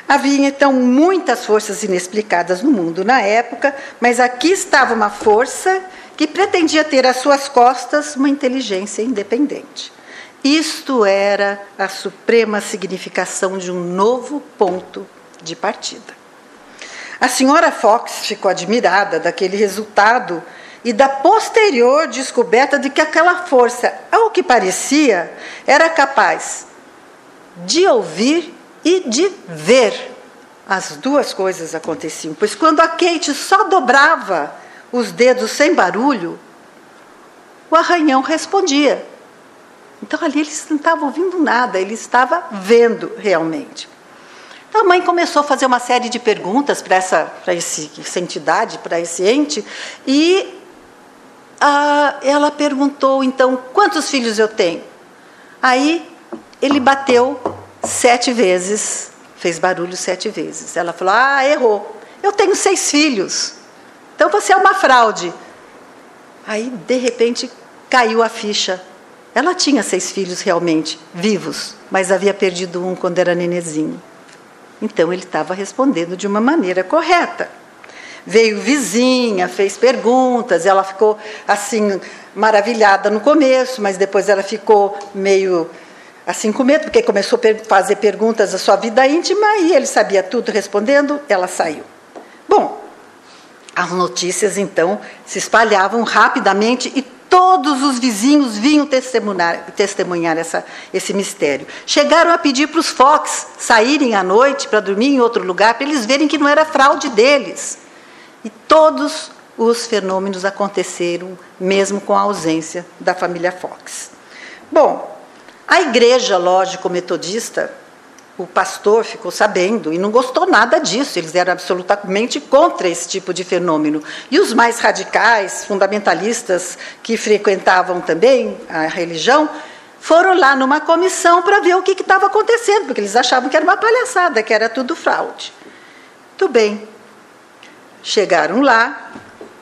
Havia 0.08 0.48
então 0.48 0.72
muitas 0.72 1.46
forças 1.46 1.84
inexplicadas 1.84 2.62
no 2.62 2.72
mundo 2.72 3.04
na 3.04 3.22
época, 3.22 3.76
mas 4.00 4.20
aqui 4.20 4.52
estava 4.52 4.94
uma 4.94 5.10
força 5.10 5.82
que 6.18 6.26
pretendia 6.26 6.84
ter 6.84 7.06
às 7.06 7.18
suas 7.18 7.48
costas 7.48 8.16
uma 8.16 8.28
inteligência 8.28 9.04
independente. 9.04 9.94
Isto 10.44 11.06
era 11.06 11.62
a 11.78 11.88
suprema 11.88 12.60
significação 12.60 13.58
de 13.58 13.72
um 13.72 13.80
novo 13.80 14.42
ponto 14.58 15.08
de 15.44 15.56
partida. 15.56 16.18
A 17.22 17.28
senhora 17.28 17.72
Fox 17.72 18.26
ficou 18.26 18.50
admirada 18.50 19.20
daquele 19.20 19.56
resultado 19.56 20.44
e 20.84 20.92
da 20.92 21.08
posterior 21.10 22.08
descoberta 22.08 22.80
de 22.80 22.90
que 22.90 23.02
aquela 23.02 23.46
força, 23.46 23.94
ao 24.12 24.32
que 24.32 24.42
parecia, 24.42 25.32
era 25.66 25.90
capaz 25.90 26.68
de 27.66 27.86
ouvir 27.88 28.54
e 28.84 29.02
de 29.02 29.32
ver. 29.48 30.16
As 30.68 30.98
duas 30.98 31.34
coisas 31.34 31.74
aconteciam, 31.74 32.34
pois 32.34 32.56
quando 32.56 32.80
a 32.80 32.88
Kate 32.88 33.34
só 33.34 33.66
dobrava 33.66 34.54
os 34.92 35.12
dedos 35.12 35.52
sem 35.52 35.74
barulho, 35.74 36.40
o 37.70 37.76
arranhão 37.76 38.22
respondia. 38.22 39.06
Então 40.02 40.20
ali 40.24 40.40
eles 40.40 40.66
não 40.70 40.78
estavam 40.78 41.06
ouvindo 41.06 41.40
nada, 41.40 41.80
ele 41.80 41.94
estava 41.94 42.44
vendo 42.52 43.12
realmente. 43.18 43.90
Então 44.70 44.82
a 44.82 44.84
mãe 44.84 45.02
começou 45.02 45.42
a 45.42 45.44
fazer 45.44 45.66
uma 45.66 45.80
série 45.80 46.10
de 46.10 46.20
perguntas 46.20 46.82
para 46.82 46.96
essa, 46.96 47.26
para 47.44 47.54
essa 47.54 48.20
entidade, 48.20 48.78
para 48.80 49.00
esse 49.00 49.24
ente, 49.24 49.66
e 50.06 50.62
ah, 51.60 52.18
ela 52.22 52.52
perguntou 52.52 53.24
então 53.24 53.58
quantos 53.74 54.10
filhos 54.10 54.38
eu 54.38 54.48
tenho. 54.48 54.84
Aí 55.62 56.08
ele 56.62 56.80
bateu 56.80 57.40
sete 57.84 58.32
vezes, 58.32 59.12
fez 59.38 59.58
barulho 59.58 59.96
sete 59.96 60.30
vezes. 60.30 60.78
Ela 60.78 60.94
falou: 60.94 61.14
Ah, 61.16 61.46
errou. 61.46 61.96
Eu 62.22 62.32
tenho 62.32 62.56
seis 62.56 62.92
filhos. 62.92 63.54
Então 64.18 64.32
você 64.32 64.52
é 64.52 64.56
uma 64.56 64.74
fraude. 64.74 65.32
Aí, 66.48 66.74
de 66.88 66.96
repente, 66.96 67.52
caiu 67.88 68.24
a 68.24 68.28
ficha. 68.28 68.82
Ela 69.36 69.54
tinha 69.54 69.84
seis 69.84 70.10
filhos 70.10 70.42
realmente, 70.42 71.00
vivos, 71.14 71.76
mas 71.92 72.12
havia 72.12 72.34
perdido 72.34 72.84
um 72.84 72.96
quando 72.96 73.20
era 73.20 73.36
nenezinho. 73.36 74.02
Então 74.82 75.14
ele 75.14 75.22
estava 75.22 75.54
respondendo 75.54 76.18
de 76.18 76.26
uma 76.26 76.42
maneira 76.42 76.84
correta. 76.84 77.48
Veio 78.26 78.60
vizinha, 78.60 79.48
fez 79.48 79.78
perguntas, 79.78 80.66
ela 80.66 80.84
ficou 80.84 81.16
assim 81.48 82.02
maravilhada 82.34 83.12
no 83.12 83.20
começo, 83.20 83.80
mas 83.80 83.98
depois 83.98 84.28
ela 84.28 84.42
ficou 84.42 84.98
meio 85.14 85.70
assim 86.26 86.52
com 86.52 86.64
medo, 86.64 86.86
porque 86.86 87.04
começou 87.04 87.40
a 87.40 87.66
fazer 87.66 87.98
perguntas 87.98 88.52
da 88.52 88.58
sua 88.58 88.78
vida 88.78 89.06
íntima 89.06 89.58
e 89.60 89.76
ele 89.76 89.86
sabia 89.86 90.24
tudo 90.24 90.52
respondendo, 90.52 91.22
ela 91.30 91.48
saiu. 91.48 91.84
Bom, 92.50 92.87
as 93.78 93.92
notícias 93.92 94.58
então 94.58 95.00
se 95.24 95.38
espalhavam 95.38 96.02
rapidamente 96.02 96.92
e 96.96 97.04
todos 97.04 97.84
os 97.84 98.00
vizinhos 98.00 98.58
vinham 98.58 98.88
testemunhar, 98.88 99.68
testemunhar 99.76 100.36
essa, 100.36 100.66
esse 100.92 101.14
mistério. 101.14 101.68
Chegaram 101.86 102.32
a 102.32 102.40
pedir 102.40 102.68
para 102.70 102.80
os 102.80 102.88
Fox 102.88 103.46
saírem 103.60 104.16
à 104.16 104.24
noite 104.24 104.68
para 104.68 104.80
dormir 104.80 105.10
em 105.10 105.22
outro 105.22 105.44
lugar, 105.44 105.76
para 105.76 105.86
eles 105.86 106.08
verem 106.08 106.28
que 106.28 106.40
não 106.40 106.48
era 106.48 106.66
fraude 106.66 107.10
deles. 107.10 107.78
E 108.44 108.50
todos 108.50 109.30
os 109.56 109.86
fenômenos 109.86 110.44
aconteceram, 110.44 111.38
mesmo 111.60 112.02
com 112.02 112.16
a 112.16 112.22
ausência 112.22 112.84
da 113.00 113.14
família 113.14 113.52
Fox. 113.52 114.10
Bom, 114.72 115.16
a 115.68 115.82
igreja, 115.82 116.38
lógico, 116.38 116.90
metodista, 116.90 117.72
o 118.38 118.46
pastor 118.46 119.04
ficou 119.04 119.32
sabendo 119.32 119.92
e 119.92 119.98
não 119.98 120.12
gostou 120.12 120.46
nada 120.46 120.80
disso, 120.80 121.18
eles 121.18 121.34
eram 121.34 121.54
absolutamente 121.54 122.40
contra 122.40 122.88
esse 122.88 123.08
tipo 123.08 123.34
de 123.34 123.44
fenômeno. 123.44 124.04
E 124.30 124.40
os 124.40 124.54
mais 124.54 124.80
radicais, 124.80 125.66
fundamentalistas, 125.66 126.78
que 127.02 127.18
frequentavam 127.18 128.00
também 128.00 128.56
a 128.70 128.82
religião, 128.82 129.50
foram 130.00 130.38
lá 130.38 130.56
numa 130.56 130.80
comissão 130.80 131.42
para 131.42 131.60
ver 131.62 131.76
o 131.76 131.82
que 131.82 131.92
estava 131.92 132.28
acontecendo, 132.28 132.86
porque 132.86 133.02
eles 133.02 133.16
achavam 133.16 133.50
que 133.50 133.58
era 133.58 133.66
uma 133.66 133.76
palhaçada, 133.76 134.44
que 134.44 134.54
era 134.54 134.70
tudo 134.70 134.96
fraude. 134.96 135.52
Muito 136.30 136.48
bem. 136.48 136.88
Chegaram 138.04 138.62
lá, 138.62 139.12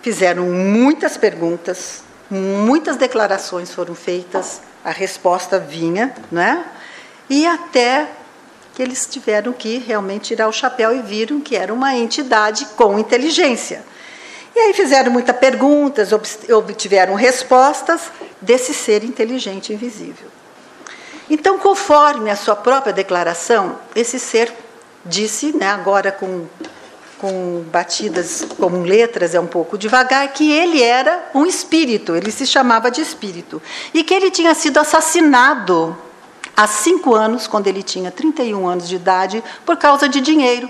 fizeram 0.01 0.43
muitas 0.47 1.15
perguntas, 1.15 2.03
muitas 2.29 2.97
declarações 2.97 3.73
foram 3.73 3.95
feitas, 3.95 4.61
a 4.83 4.91
resposta 4.91 5.57
vinha, 5.57 6.13
né? 6.29 6.65
E 7.29 7.47
até 7.47 8.07
que 8.75 8.83
eles 8.83 9.07
tiveram 9.09 9.53
que 9.53 9.77
realmente 9.77 10.27
tirar 10.27 10.49
o 10.49 10.51
chapéu 10.51 10.93
e 10.93 11.01
viram 11.01 11.39
que 11.39 11.55
era 11.55 11.73
uma 11.73 11.95
entidade 11.95 12.65
com 12.75 12.99
inteligência. 12.99 13.83
E 14.53 14.59
aí 14.59 14.73
fizeram 14.73 15.11
muitas 15.11 15.35
perguntas, 15.38 16.11
obtiveram 16.51 17.15
respostas 17.15 18.11
desse 18.41 18.73
ser 18.73 19.03
inteligente 19.03 19.71
invisível. 19.71 20.27
Então, 21.29 21.57
conforme 21.57 22.29
a 22.29 22.35
sua 22.35 22.55
própria 22.55 22.93
declaração, 22.93 23.79
esse 23.95 24.19
ser 24.19 24.53
disse, 25.05 25.55
né, 25.55 25.67
agora 25.67 26.11
com, 26.11 26.45
com 27.17 27.63
batidas 27.71 28.45
com 28.57 28.83
letras, 28.83 29.33
é 29.33 29.39
um 29.39 29.47
pouco 29.47 29.77
devagar, 29.77 30.27
que 30.33 30.51
ele 30.51 30.83
era 30.83 31.29
um 31.33 31.45
espírito, 31.45 32.15
ele 32.15 32.31
se 32.31 32.45
chamava 32.45 32.91
de 32.91 33.01
espírito, 33.01 33.61
e 33.93 34.03
que 34.03 34.13
ele 34.13 34.29
tinha 34.29 34.53
sido 34.53 34.77
assassinado 34.79 35.97
há 36.56 36.68
cinco 36.68 37.13
anos, 37.13 37.48
quando 37.48 37.68
ele 37.68 37.84
tinha 37.84 38.12
31 38.12 38.68
anos 38.68 38.88
de 38.88 38.96
idade, 38.96 39.44
por 39.65 39.78
causa 39.78 40.08
de 40.08 40.22
dinheiro. 40.22 40.70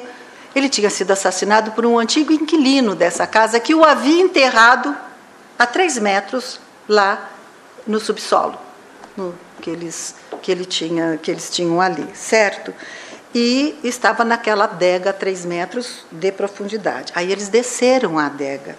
Ele 0.55 0.69
tinha 0.69 0.89
sido 0.89 1.11
assassinado 1.11 1.71
por 1.71 1.85
um 1.85 1.99
antigo 1.99 2.31
inquilino 2.31 2.95
dessa 2.95 3.27
casa 3.27 3.59
que 3.59 3.75
o 3.75 3.83
havia 3.83 4.21
enterrado 4.21 4.95
a 5.59 5.65
três 5.65 5.97
metros 5.97 6.59
lá 6.87 7.29
no 7.85 7.99
subsolo, 7.99 8.57
no, 9.15 9.35
que, 9.61 9.69
eles, 9.69 10.15
que, 10.41 10.51
ele 10.51 10.65
tinha, 10.65 11.19
que 11.21 11.29
eles 11.29 11.49
tinham 11.49 11.81
ali, 11.81 12.07
certo? 12.15 12.73
E 13.33 13.77
estava 13.83 14.23
naquela 14.23 14.63
adega 14.63 15.09
a 15.09 15.13
três 15.13 15.45
metros 15.45 16.05
de 16.09 16.31
profundidade. 16.31 17.11
Aí 17.15 17.31
eles 17.31 17.49
desceram 17.49 18.17
a 18.17 18.27
adega. 18.27 18.77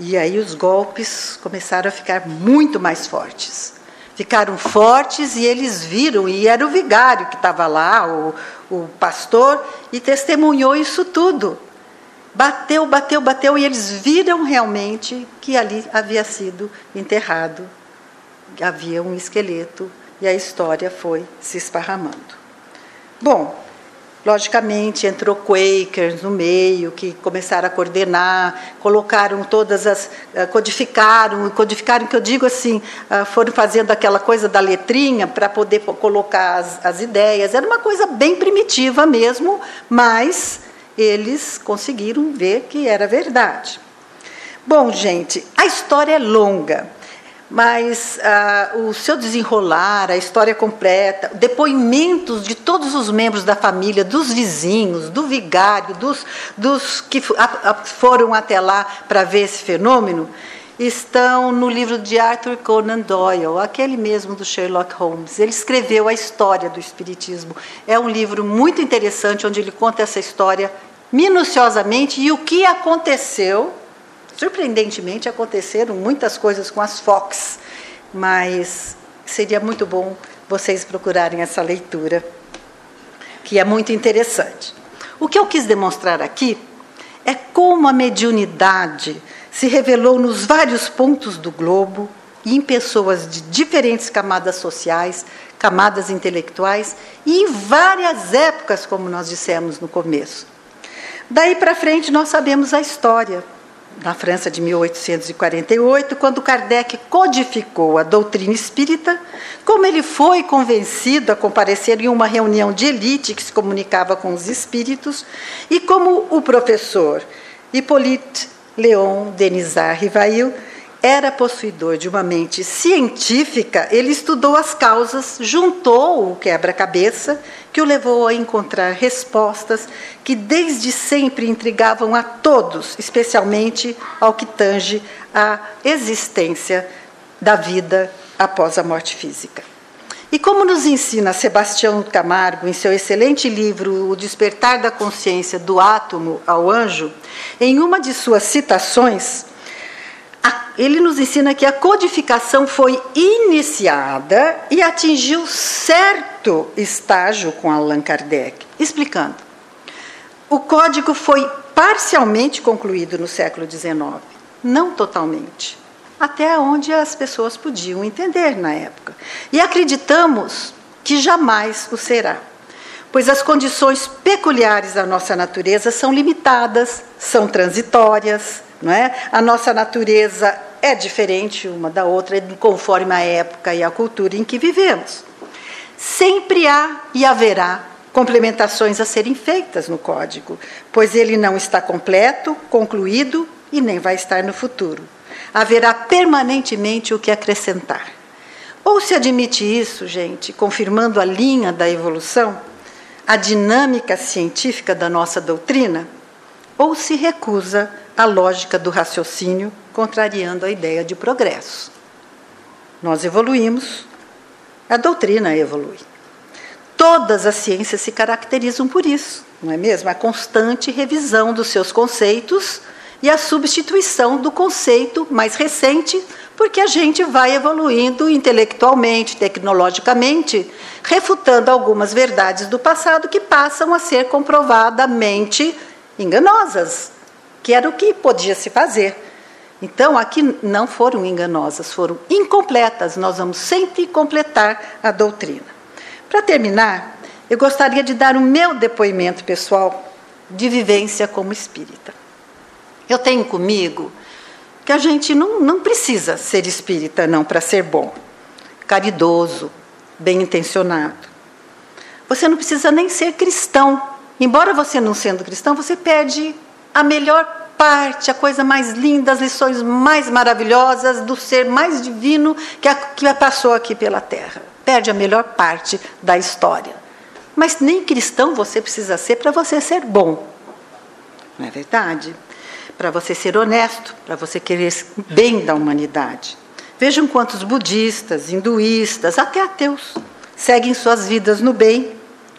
E 0.00 0.16
aí 0.16 0.38
os 0.38 0.54
golpes 0.54 1.38
começaram 1.42 1.88
a 1.88 1.92
ficar 1.92 2.26
muito 2.26 2.80
mais 2.80 3.06
fortes 3.06 3.75
ficaram 4.16 4.56
fortes 4.56 5.36
e 5.36 5.44
eles 5.44 5.84
viram, 5.84 6.26
e 6.26 6.48
era 6.48 6.66
o 6.66 6.70
vigário 6.70 7.26
que 7.26 7.36
estava 7.36 7.66
lá, 7.66 8.08
o, 8.08 8.34
o 8.70 8.88
pastor, 8.98 9.62
e 9.92 10.00
testemunhou 10.00 10.74
isso 10.74 11.04
tudo. 11.04 11.58
Bateu, 12.34 12.86
bateu, 12.86 13.20
bateu, 13.20 13.56
e 13.56 13.64
eles 13.64 13.90
viram 13.90 14.42
realmente 14.42 15.28
que 15.40 15.56
ali 15.56 15.84
havia 15.92 16.24
sido 16.24 16.70
enterrado, 16.94 17.68
havia 18.60 19.02
um 19.02 19.14
esqueleto, 19.14 19.90
e 20.20 20.26
a 20.26 20.32
história 20.32 20.90
foi 20.90 21.26
se 21.38 21.58
esparramando. 21.58 22.16
Bom, 23.20 23.65
Logicamente, 24.26 25.06
entrou 25.06 25.36
Quakers 25.36 26.20
no 26.20 26.32
meio, 26.32 26.90
que 26.90 27.12
começaram 27.22 27.68
a 27.68 27.70
coordenar, 27.70 28.74
colocaram 28.80 29.44
todas 29.44 29.86
as. 29.86 30.10
Eh, 30.34 30.46
codificaram, 30.46 31.48
codificaram, 31.50 32.08
que 32.08 32.16
eu 32.16 32.20
digo 32.20 32.44
assim, 32.44 32.82
ah, 33.08 33.24
foram 33.24 33.52
fazendo 33.52 33.92
aquela 33.92 34.18
coisa 34.18 34.48
da 34.48 34.58
letrinha 34.58 35.28
para 35.28 35.48
poder 35.48 35.78
colocar 35.78 36.56
as, 36.56 36.84
as 36.84 37.00
ideias. 37.00 37.54
Era 37.54 37.64
uma 37.64 37.78
coisa 37.78 38.04
bem 38.04 38.34
primitiva 38.34 39.06
mesmo, 39.06 39.60
mas 39.88 40.58
eles 40.98 41.56
conseguiram 41.56 42.32
ver 42.32 42.66
que 42.68 42.88
era 42.88 43.06
verdade. 43.06 43.78
Bom, 44.66 44.90
gente, 44.90 45.46
a 45.56 45.66
história 45.66 46.16
é 46.16 46.18
longa 46.18 46.95
mas 47.50 48.18
ah, 48.22 48.72
o 48.74 48.92
seu 48.92 49.16
desenrolar, 49.16 50.10
a 50.10 50.16
história 50.16 50.54
completa, 50.54 51.30
depoimentos 51.34 52.44
de 52.44 52.54
todos 52.54 52.94
os 52.94 53.10
membros 53.10 53.44
da 53.44 53.54
família, 53.54 54.04
dos 54.04 54.32
vizinhos, 54.32 55.10
do 55.10 55.24
vigário, 55.24 55.94
dos, 55.96 56.26
dos 56.56 57.00
que 57.00 57.22
foram 57.84 58.34
até 58.34 58.60
lá 58.60 58.84
para 59.08 59.22
ver 59.22 59.42
esse 59.42 59.62
fenômeno, 59.62 60.28
estão 60.78 61.52
no 61.52 61.70
livro 61.70 61.98
de 61.98 62.18
Arthur 62.18 62.56
Conan 62.58 63.00
Doyle, 63.00 63.58
aquele 63.62 63.96
mesmo 63.96 64.34
do 64.34 64.44
Sherlock 64.44 64.92
Holmes. 64.94 65.38
Ele 65.38 65.50
escreveu 65.50 66.08
a 66.08 66.12
história 66.12 66.68
do 66.68 66.78
Espiritismo. 66.78 67.56
É 67.86 67.98
um 67.98 68.08
livro 68.08 68.44
muito 68.44 68.82
interessante, 68.82 69.46
onde 69.46 69.60
ele 69.60 69.70
conta 69.70 70.02
essa 70.02 70.20
história 70.20 70.70
minuciosamente 71.10 72.20
e 72.20 72.30
o 72.30 72.38
que 72.38 72.66
aconteceu 72.66 73.72
Surpreendentemente, 74.36 75.30
aconteceram 75.30 75.94
muitas 75.94 76.36
coisas 76.36 76.70
com 76.70 76.82
as 76.82 77.00
Fox, 77.00 77.58
mas 78.12 78.94
seria 79.24 79.58
muito 79.58 79.86
bom 79.86 80.14
vocês 80.46 80.84
procurarem 80.84 81.40
essa 81.40 81.62
leitura, 81.62 82.22
que 83.42 83.58
é 83.58 83.64
muito 83.64 83.92
interessante. 83.92 84.74
O 85.18 85.26
que 85.26 85.38
eu 85.38 85.46
quis 85.46 85.64
demonstrar 85.64 86.20
aqui 86.20 86.58
é 87.24 87.34
como 87.34 87.88
a 87.88 87.94
mediunidade 87.94 89.22
se 89.50 89.68
revelou 89.68 90.18
nos 90.18 90.44
vários 90.44 90.86
pontos 90.86 91.38
do 91.38 91.50
globo 91.50 92.06
e 92.44 92.54
em 92.54 92.60
pessoas 92.60 93.26
de 93.26 93.40
diferentes 93.40 94.10
camadas 94.10 94.56
sociais, 94.56 95.24
camadas 95.58 96.10
intelectuais 96.10 96.94
e 97.24 97.40
em 97.40 97.52
várias 97.52 98.34
épocas, 98.34 98.84
como 98.84 99.08
nós 99.08 99.30
dissemos 99.30 99.80
no 99.80 99.88
começo. 99.88 100.46
Daí 101.30 101.56
para 101.56 101.74
frente 101.74 102.12
nós 102.12 102.28
sabemos 102.28 102.74
a 102.74 102.80
história 102.82 103.42
na 104.02 104.14
França 104.14 104.50
de 104.50 104.60
1848, 104.60 106.16
quando 106.16 106.42
Kardec 106.42 106.98
codificou 107.08 107.98
a 107.98 108.02
doutrina 108.02 108.52
espírita, 108.52 109.18
como 109.64 109.86
ele 109.86 110.02
foi 110.02 110.42
convencido 110.42 111.32
a 111.32 111.36
comparecer 111.36 112.00
em 112.00 112.08
uma 112.08 112.26
reunião 112.26 112.72
de 112.72 112.86
elite 112.86 113.34
que 113.34 113.42
se 113.42 113.52
comunicava 113.52 114.16
com 114.16 114.32
os 114.32 114.48
espíritos, 114.48 115.24
e 115.70 115.80
como 115.80 116.26
o 116.30 116.40
professor 116.42 117.22
Hippolyte 117.72 118.48
Léon 118.76 119.30
Denisard 119.30 120.00
Rivail 120.00 120.52
era 121.06 121.30
possuidor 121.30 121.96
de 121.96 122.08
uma 122.08 122.24
mente 122.24 122.64
científica, 122.64 123.86
ele 123.92 124.10
estudou 124.10 124.56
as 124.56 124.74
causas, 124.74 125.36
juntou 125.38 126.32
o 126.32 126.34
quebra-cabeça 126.34 127.40
que 127.72 127.80
o 127.80 127.84
levou 127.84 128.26
a 128.26 128.34
encontrar 128.34 128.90
respostas 128.90 129.88
que 130.24 130.34
desde 130.34 130.90
sempre 130.90 131.48
intrigavam 131.48 132.12
a 132.12 132.24
todos, 132.24 132.96
especialmente 132.98 133.96
ao 134.20 134.34
que 134.34 134.44
tange 134.44 135.00
a 135.32 135.60
existência 135.84 136.88
da 137.40 137.54
vida 137.54 138.12
após 138.36 138.76
a 138.76 138.82
morte 138.82 139.14
física. 139.14 139.62
E 140.32 140.40
como 140.40 140.64
nos 140.64 140.86
ensina 140.86 141.32
Sebastião 141.32 142.02
Camargo 142.02 142.66
em 142.66 142.72
seu 142.72 142.92
excelente 142.92 143.48
livro 143.48 144.10
O 144.10 144.16
Despertar 144.16 144.80
da 144.80 144.90
Consciência 144.90 145.56
do 145.56 145.78
Átomo 145.78 146.40
ao 146.44 146.68
Anjo, 146.68 147.12
em 147.60 147.78
uma 147.78 148.00
de 148.00 148.12
suas 148.12 148.42
citações, 148.42 149.46
ele 150.78 151.00
nos 151.00 151.18
ensina 151.18 151.54
que 151.54 151.64
a 151.64 151.72
codificação 151.72 152.66
foi 152.66 153.02
iniciada 153.14 154.58
e 154.70 154.82
atingiu 154.82 155.46
certo 155.46 156.68
estágio 156.76 157.52
com 157.52 157.70
Allan 157.70 158.00
Kardec. 158.00 158.66
Explicando. 158.78 159.36
O 160.48 160.60
código 160.60 161.14
foi 161.14 161.48
parcialmente 161.74 162.62
concluído 162.62 163.18
no 163.18 163.26
século 163.26 163.70
XIX, 163.70 164.22
não 164.62 164.92
totalmente, 164.92 165.76
até 166.20 166.58
onde 166.58 166.92
as 166.92 167.14
pessoas 167.14 167.56
podiam 167.56 168.04
entender 168.04 168.56
na 168.56 168.72
época. 168.72 169.14
E 169.52 169.60
acreditamos 169.60 170.72
que 171.02 171.18
jamais 171.20 171.88
o 171.90 171.96
será, 171.96 172.38
pois 173.10 173.28
as 173.28 173.42
condições 173.42 174.06
peculiares 174.06 174.92
da 174.92 175.04
nossa 175.04 175.34
natureza 175.34 175.90
são 175.90 176.12
limitadas, 176.12 177.02
são 177.18 177.48
transitórias, 177.48 178.62
não 178.80 178.92
é? 178.92 179.14
A 179.32 179.40
nossa 179.40 179.72
natureza 179.72 180.56
é 180.82 180.94
diferente 180.94 181.66
uma 181.68 181.90
da 181.90 182.04
outra, 182.04 182.40
conforme 182.60 183.14
a 183.14 183.20
época 183.20 183.74
e 183.74 183.82
a 183.82 183.90
cultura 183.90 184.36
em 184.36 184.44
que 184.44 184.58
vivemos. 184.58 185.24
Sempre 185.96 186.66
há 186.66 187.00
e 187.14 187.24
haverá 187.24 187.84
complementações 188.12 189.00
a 189.00 189.04
serem 189.04 189.34
feitas 189.34 189.88
no 189.88 189.98
código, 189.98 190.58
pois 190.92 191.14
ele 191.14 191.36
não 191.36 191.56
está 191.56 191.80
completo, 191.80 192.56
concluído 192.70 193.48
e 193.72 193.80
nem 193.80 193.98
vai 193.98 194.14
estar 194.14 194.42
no 194.42 194.52
futuro. 194.52 195.02
Haverá 195.52 195.92
permanentemente 195.92 197.12
o 197.12 197.18
que 197.18 197.30
acrescentar. 197.30 198.06
Ou 198.84 199.00
se 199.00 199.14
admite 199.14 199.64
isso, 199.64 200.06
gente, 200.06 200.52
confirmando 200.52 201.20
a 201.20 201.24
linha 201.24 201.72
da 201.72 201.90
evolução, 201.90 202.58
a 203.26 203.36
dinâmica 203.36 204.16
científica 204.16 204.94
da 204.94 205.10
nossa 205.10 205.40
doutrina, 205.40 206.06
ou 206.78 206.94
se 206.94 207.16
recusa 207.16 207.90
a 208.16 208.24
lógica 208.24 208.78
do 208.78 208.90
raciocínio, 208.90 209.72
contrariando 209.92 210.64
a 210.64 210.70
ideia 210.70 211.04
de 211.04 211.14
progresso. 211.14 211.90
Nós 213.02 213.24
evoluímos, 213.24 214.06
a 214.88 214.96
doutrina 214.96 215.54
evolui. 215.54 215.98
Todas 216.96 217.44
as 217.44 217.56
ciências 217.56 218.00
se 218.00 218.10
caracterizam 218.10 218.88
por 218.88 219.04
isso, 219.04 219.44
não 219.62 219.70
é 219.70 219.76
mesmo? 219.76 220.08
A 220.08 220.14
constante 220.14 220.90
revisão 220.90 221.52
dos 221.52 221.66
seus 221.66 221.92
conceitos 221.92 222.80
e 223.22 223.28
a 223.28 223.36
substituição 223.36 224.38
do 224.38 224.50
conceito 224.50 225.26
mais 225.30 225.56
recente, 225.56 226.22
porque 226.56 226.80
a 226.80 226.86
gente 226.86 227.22
vai 227.22 227.54
evoluindo 227.54 228.30
intelectualmente, 228.30 229.36
tecnologicamente, 229.36 230.70
refutando 231.02 231.70
algumas 231.70 232.14
verdades 232.14 232.66
do 232.66 232.78
passado 232.78 233.28
que 233.28 233.40
passam 233.40 233.92
a 233.92 233.98
ser 233.98 234.28
comprovadamente 234.28 235.76
enganosas, 236.18 237.10
que 237.66 237.74
era 237.74 237.88
o 237.88 237.94
que 237.94 238.14
podia 238.14 238.54
se 238.54 238.70
fazer. 238.70 239.16
Então, 239.82 240.16
aqui 240.16 240.56
não 240.62 240.86
foram 240.86 241.26
enganosas, 241.26 241.92
foram 241.92 242.16
incompletas. 242.30 243.16
Nós 243.16 243.38
vamos 243.38 243.56
sempre 243.56 244.06
completar 244.06 244.98
a 245.02 245.10
doutrina. 245.10 245.66
Para 246.30 246.42
terminar, 246.42 247.18
eu 247.50 247.58
gostaria 247.58 248.04
de 248.04 248.14
dar 248.14 248.36
o 248.36 248.40
meu 248.40 248.76
depoimento 248.76 249.42
pessoal 249.42 250.12
de 250.48 250.68
vivência 250.68 251.26
como 251.26 251.52
espírita. 251.52 252.14
Eu 253.08 253.18
tenho 253.18 253.44
comigo 253.44 254.12
que 254.84 254.92
a 254.92 254.98
gente 254.98 255.34
não, 255.34 255.58
não 255.58 255.80
precisa 255.80 256.36
ser 256.36 256.68
espírita, 256.68 257.26
não, 257.26 257.42
para 257.42 257.60
ser 257.60 257.82
bom, 257.82 258.14
caridoso, 258.86 259.72
bem 260.20 260.40
intencionado. 260.40 261.28
Você 262.28 262.46
não 262.46 262.56
precisa 262.56 262.92
nem 262.92 263.08
ser 263.08 263.32
cristão. 263.32 264.00
Embora 264.38 264.72
você 264.72 265.00
não 265.00 265.14
sendo 265.14 265.42
cristão, 265.42 265.74
você 265.74 265.96
perde 265.96 266.54
a 266.96 267.02
melhor 267.02 267.44
parte, 267.76 268.30
a 268.30 268.34
coisa 268.34 268.64
mais 268.64 268.92
linda, 268.92 269.30
as 269.30 269.38
lições 269.38 269.82
mais 269.82 270.30
maravilhosas 270.30 271.20
do 271.20 271.36
ser 271.36 271.66
mais 271.66 272.00
divino 272.00 272.56
que, 272.80 272.88
a, 272.88 272.94
que 272.94 273.34
passou 273.34 273.74
aqui 273.74 273.94
pela 273.94 274.18
terra. 274.18 274.62
Perde 274.82 275.10
a 275.10 275.14
melhor 275.14 275.44
parte 275.44 276.00
da 276.22 276.38
história. 276.38 276.94
Mas 277.54 277.80
nem 277.80 278.02
cristão 278.02 278.54
você 278.54 278.80
precisa 278.80 279.18
ser 279.18 279.36
para 279.36 279.50
você 279.50 279.78
ser 279.78 280.06
bom. 280.06 280.48
Não 281.58 281.66
é 281.66 281.70
verdade? 281.70 282.34
Para 282.96 283.10
você 283.10 283.34
ser 283.34 283.58
honesto, 283.58 284.14
para 284.24 284.34
você 284.34 284.58
querer 284.58 284.90
bem 285.28 285.66
da 285.66 285.74
humanidade. 285.74 286.56
Vejam 286.98 287.26
quantos 287.26 287.62
budistas, 287.62 288.50
hinduístas, 288.50 289.38
até 289.38 289.60
ateus, 289.60 290.14
seguem 290.56 290.94
suas 290.94 291.28
vidas 291.28 291.60
no 291.60 291.74
bem, 291.74 292.16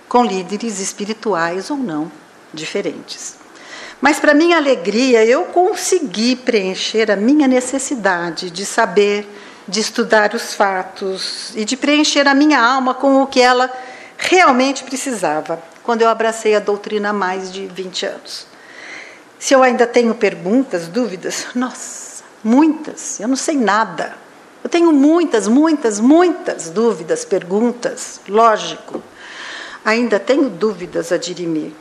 com 0.08 0.24
líderes 0.24 0.80
espirituais 0.80 1.72
ou 1.72 1.78
não 1.78 2.12
diferentes. 2.54 3.47
Mas, 4.00 4.20
para 4.20 4.34
minha 4.34 4.58
alegria, 4.58 5.26
eu 5.26 5.46
consegui 5.46 6.36
preencher 6.36 7.10
a 7.10 7.16
minha 7.16 7.48
necessidade 7.48 8.52
de 8.52 8.66
saber, 8.66 9.28
de 9.68 9.80
estudar 9.80 10.34
os 10.36 10.54
fatos 10.54 11.52
e 11.56 11.66
de 11.66 11.76
preencher 11.76 12.28
a 12.28 12.34
minha 12.36 12.62
alma 12.62 12.94
com 12.94 13.22
o 13.22 13.28
que 13.28 13.42
ela 13.42 13.72
realmente 14.18 14.84
precisava, 14.84 15.62
quando 15.84 16.04
eu 16.04 16.10
abracei 16.10 16.56
a 16.56 16.60
doutrina 16.60 17.10
há 17.10 17.14
mais 17.14 17.52
de 17.52 17.66
20 17.68 18.06
anos. 18.06 18.48
Se 19.40 19.54
eu 19.54 19.62
ainda 19.64 19.86
tenho 19.86 20.14
perguntas, 20.16 20.88
dúvidas, 20.88 21.48
nossa, 21.56 22.24
muitas, 22.44 23.20
eu 23.20 23.28
não 23.28 23.36
sei 23.36 23.56
nada. 23.56 24.16
Eu 24.64 24.70
tenho 24.70 24.92
muitas, 24.92 25.48
muitas, 25.48 26.00
muitas 26.00 26.70
dúvidas, 26.70 27.24
perguntas, 27.24 28.20
lógico. 28.28 29.02
Ainda 29.86 30.20
tenho 30.20 30.50
dúvidas 30.50 31.12
a 31.12 31.18
dirimir. 31.18 31.72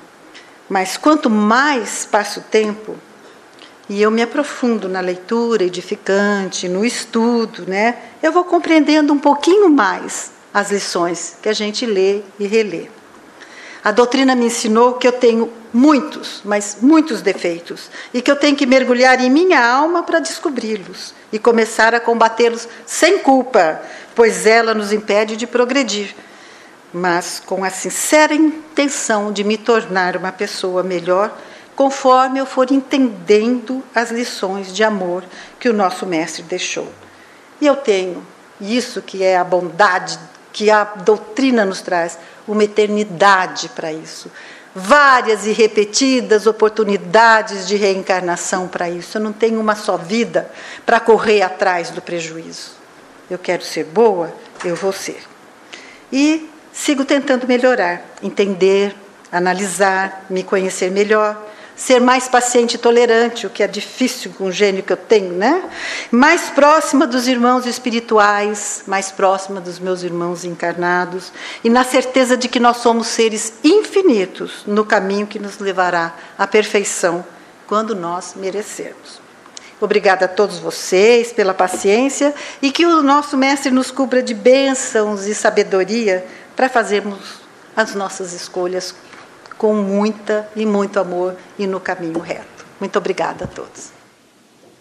Mas 0.68 0.96
quanto 0.96 1.30
mais 1.30 2.04
passa 2.04 2.40
o 2.40 2.42
tempo, 2.42 2.96
e 3.88 4.02
eu 4.02 4.10
me 4.10 4.20
aprofundo 4.20 4.88
na 4.88 5.00
leitura 5.00 5.62
edificante, 5.62 6.68
no 6.68 6.84
estudo, 6.84 7.64
né, 7.68 7.96
eu 8.20 8.32
vou 8.32 8.44
compreendendo 8.44 9.12
um 9.12 9.18
pouquinho 9.18 9.70
mais 9.70 10.32
as 10.52 10.72
lições 10.72 11.36
que 11.40 11.48
a 11.48 11.52
gente 11.52 11.86
lê 11.86 12.22
e 12.38 12.46
relê. 12.46 12.88
A 13.84 13.92
doutrina 13.92 14.34
me 14.34 14.46
ensinou 14.46 14.94
que 14.94 15.06
eu 15.06 15.12
tenho 15.12 15.52
muitos, 15.72 16.40
mas 16.44 16.78
muitos 16.80 17.22
defeitos, 17.22 17.88
e 18.12 18.20
que 18.20 18.28
eu 18.28 18.34
tenho 18.34 18.56
que 18.56 18.66
mergulhar 18.66 19.20
em 19.20 19.30
minha 19.30 19.64
alma 19.64 20.02
para 20.02 20.18
descobri-los 20.18 21.14
e 21.32 21.38
começar 21.38 21.94
a 21.94 22.00
combatê-los 22.00 22.66
sem 22.84 23.18
culpa, 23.18 23.80
pois 24.16 24.46
ela 24.46 24.74
nos 24.74 24.92
impede 24.92 25.36
de 25.36 25.46
progredir 25.46 26.16
mas 26.96 27.42
com 27.44 27.62
a 27.62 27.68
sincera 27.68 28.34
intenção 28.34 29.30
de 29.30 29.44
me 29.44 29.58
tornar 29.58 30.16
uma 30.16 30.32
pessoa 30.32 30.82
melhor, 30.82 31.30
conforme 31.74 32.38
eu 32.38 32.46
for 32.46 32.72
entendendo 32.72 33.84
as 33.94 34.10
lições 34.10 34.74
de 34.74 34.82
amor 34.82 35.22
que 35.60 35.68
o 35.68 35.74
nosso 35.74 36.06
mestre 36.06 36.42
deixou. 36.44 36.90
E 37.60 37.66
eu 37.66 37.76
tenho 37.76 38.26
isso 38.58 39.02
que 39.02 39.22
é 39.22 39.36
a 39.36 39.44
bondade 39.44 40.18
que 40.54 40.70
a 40.70 40.84
doutrina 40.84 41.66
nos 41.66 41.82
traz, 41.82 42.18
uma 42.48 42.64
eternidade 42.64 43.68
para 43.68 43.92
isso. 43.92 44.32
Várias 44.74 45.46
e 45.46 45.52
repetidas 45.52 46.46
oportunidades 46.46 47.68
de 47.68 47.76
reencarnação 47.76 48.68
para 48.68 48.88
isso. 48.88 49.18
Eu 49.18 49.22
não 49.22 49.34
tenho 49.34 49.60
uma 49.60 49.74
só 49.74 49.98
vida 49.98 50.50
para 50.86 50.98
correr 50.98 51.42
atrás 51.42 51.90
do 51.90 52.00
prejuízo. 52.00 52.70
Eu 53.28 53.38
quero 53.38 53.62
ser 53.62 53.84
boa, 53.84 54.32
eu 54.64 54.74
vou 54.74 54.94
ser. 54.94 55.22
E 56.10 56.48
sigo 56.76 57.06
tentando 57.06 57.48
melhorar, 57.48 58.02
entender, 58.22 58.94
analisar, 59.32 60.26
me 60.28 60.42
conhecer 60.42 60.90
melhor, 60.90 61.42
ser 61.74 62.00
mais 62.00 62.28
paciente 62.28 62.74
e 62.74 62.78
tolerante, 62.78 63.46
o 63.46 63.50
que 63.50 63.62
é 63.62 63.66
difícil 63.66 64.32
com 64.36 64.44
o 64.44 64.52
gênio 64.52 64.82
que 64.82 64.92
eu 64.92 64.96
tenho, 64.96 65.32
né? 65.32 65.64
Mais 66.10 66.50
próxima 66.50 67.06
dos 67.06 67.26
irmãos 67.26 67.66
espirituais, 67.66 68.82
mais 68.86 69.10
próxima 69.10 69.60
dos 69.60 69.78
meus 69.78 70.02
irmãos 70.02 70.44
encarnados, 70.44 71.32
e 71.64 71.70
na 71.70 71.82
certeza 71.82 72.36
de 72.36 72.48
que 72.48 72.60
nós 72.60 72.78
somos 72.78 73.08
seres 73.08 73.54
infinitos 73.64 74.62
no 74.66 74.84
caminho 74.84 75.26
que 75.26 75.38
nos 75.38 75.58
levará 75.58 76.14
à 76.38 76.46
perfeição 76.46 77.24
quando 77.66 77.94
nós 77.94 78.34
merecermos. 78.36 79.26
Obrigada 79.78 80.24
a 80.24 80.28
todos 80.28 80.58
vocês 80.58 81.32
pela 81.32 81.52
paciência 81.52 82.34
e 82.62 82.70
que 82.70 82.86
o 82.86 83.02
nosso 83.02 83.36
mestre 83.36 83.70
nos 83.70 83.90
cubra 83.90 84.22
de 84.22 84.32
bênçãos 84.32 85.26
e 85.26 85.34
sabedoria 85.34 86.24
para 86.56 86.68
fazermos 86.68 87.40
as 87.76 87.94
nossas 87.94 88.32
escolhas 88.32 88.94
com 89.58 89.74
muita 89.74 90.48
e 90.56 90.64
muito 90.64 90.98
amor 90.98 91.36
e 91.58 91.66
no 91.66 91.78
caminho 91.78 92.18
reto. 92.18 92.64
Muito 92.80 92.98
obrigada 92.98 93.44
a 93.44 93.46
todos. 93.46 93.95